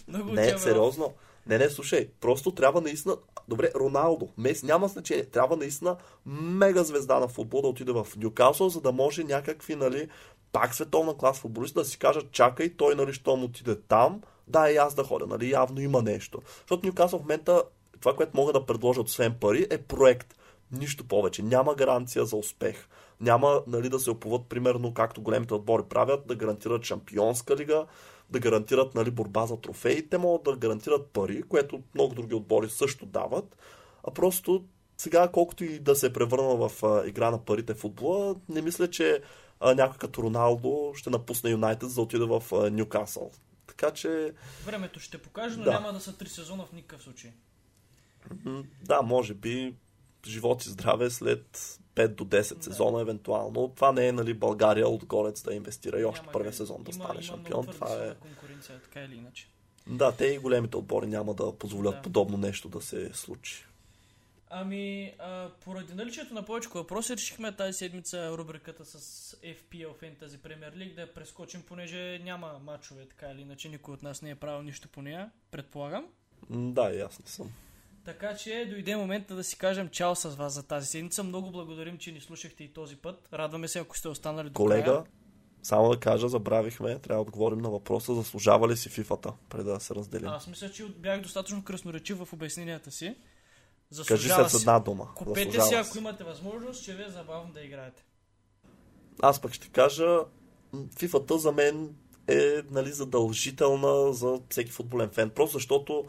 [0.08, 1.14] не, сериозно.
[1.48, 3.18] Не, не, слушай, просто трябва наистина...
[3.48, 5.26] Добре, Роналдо, Мес, няма значение.
[5.26, 10.08] Трябва наистина мега звезда на футбол да отиде в Ньюкасъл, за да може някакви, нали,
[10.52, 14.78] пак световна клас футболист да си кажат, чакай, той, нали, щом отиде там, да, и
[14.78, 16.42] аз да ходя, нали, явно има нещо.
[16.60, 17.64] Защото Ньюкасъл в момента,
[18.00, 20.36] това, което могат да предложат, освен пари, е проект.
[20.72, 21.44] Нищо повече.
[21.44, 22.88] Няма гаранция за успех.
[23.22, 27.86] Няма нали, да се оповат, примерно, както големите отбори правят, да гарантират шампионска лига,
[28.30, 30.10] да гарантират нали, борба за трофеи.
[30.10, 33.58] Те могат да гарантират пари, което много други отбори също дават.
[34.08, 34.64] А просто
[35.00, 38.62] сега, колкото и да се е превърнал в а, игра на парите в футбола, не
[38.62, 39.22] мисля, че
[39.60, 43.32] а, някой като Роналдо ще напусне Юнайтед, за да отиде в Ньюкасъл.
[43.68, 44.34] Така че,
[44.66, 45.72] Времето ще покаже, но Да.
[45.72, 47.32] няма да са 3 сезона в никакъв случай.
[48.84, 49.76] да, може би
[50.28, 51.58] живот и здраве след
[51.96, 52.64] 5 до 10 Да.
[52.64, 53.72] сезона, евентуално.
[53.76, 57.04] Това не е нали, България отгорец да инвестира и още Няма първия сезон да има,
[57.04, 57.66] стане има шампион.
[57.66, 58.16] Това е...
[58.16, 59.48] конкуренция, така или иначе.
[59.88, 62.02] Да, те и големите отбори няма да позволят Да.
[62.02, 63.66] подобно нещо да се случи.
[64.50, 69.00] Ами, а, поради наличието на повече въпроси, решихме тази седмица рубриката с
[69.36, 74.04] FPL Fantasy Premier League да я прескочим, понеже няма мачове, така или иначе никой от
[74.04, 76.06] нас не е правил нищо по нея, предполагам.
[76.50, 77.52] Да, не съм.
[78.06, 81.24] Така че дойде момента да си кажем чао с вас за тази седмица.
[81.24, 83.30] Много благодарим, че ни слушахте и този път.
[83.34, 85.04] Радваме се, ако сте останали до Колега, края.
[85.64, 89.80] само да кажа, забравихме, трябва да отговорим на въпроса, заслужава ли си фифата, преди да
[89.80, 90.28] се разделим.
[90.28, 93.16] Аз мисля, че бях достатъчно красноречив в обясненията си.
[94.08, 95.08] Кажи Заслужава се с една дума.
[95.16, 98.04] Купете си, ако имате възможност, ще ви е забавно да играете.
[99.22, 100.20] Аз пък ще кажа,
[101.00, 101.96] фифата за мен
[102.28, 105.30] е нали, задължителна за всеки футболен фен.
[105.30, 106.06] Просто защото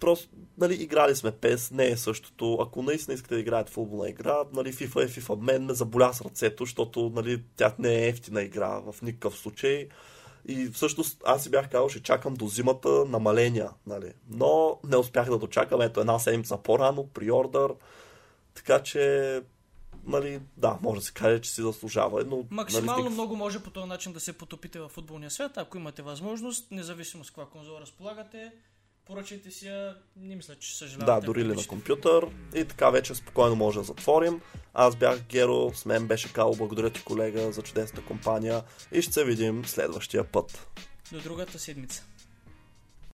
[0.00, 0.28] просто,
[0.58, 2.58] нали, играли сме PES, не е същото.
[2.60, 5.40] Ако наистина искате да играете футболна игра, нали, FIFA е FIFA.
[5.40, 9.88] Мен ме заболя с ръцето, защото, нали, тя не е ефтина игра в никакъв случай.
[10.48, 14.12] И всъщност аз си бях казал, ще чакам до зимата намаления, нали.
[14.28, 17.70] Но не успях да дочакам, ето една седмица по-рано, при ордер.
[18.54, 19.42] Така че
[20.06, 22.24] нали, да, може да се каже, че си заслужава.
[22.24, 25.76] Но, Максимално нали, много може по този начин да се потопите в футболния свят, ако
[25.76, 28.52] имате възможност, независимо с каква конзола разполагате,
[29.06, 31.20] поръчайте си я, не мисля, че съжалявате.
[31.20, 34.40] Да, дори ли на компютър и така вече спокойно може да затворим.
[34.74, 39.12] Аз бях Геро, с мен беше Кало, благодаря ти колега за чудесната компания и ще
[39.12, 40.68] се видим следващия път.
[41.12, 42.04] До другата седмица.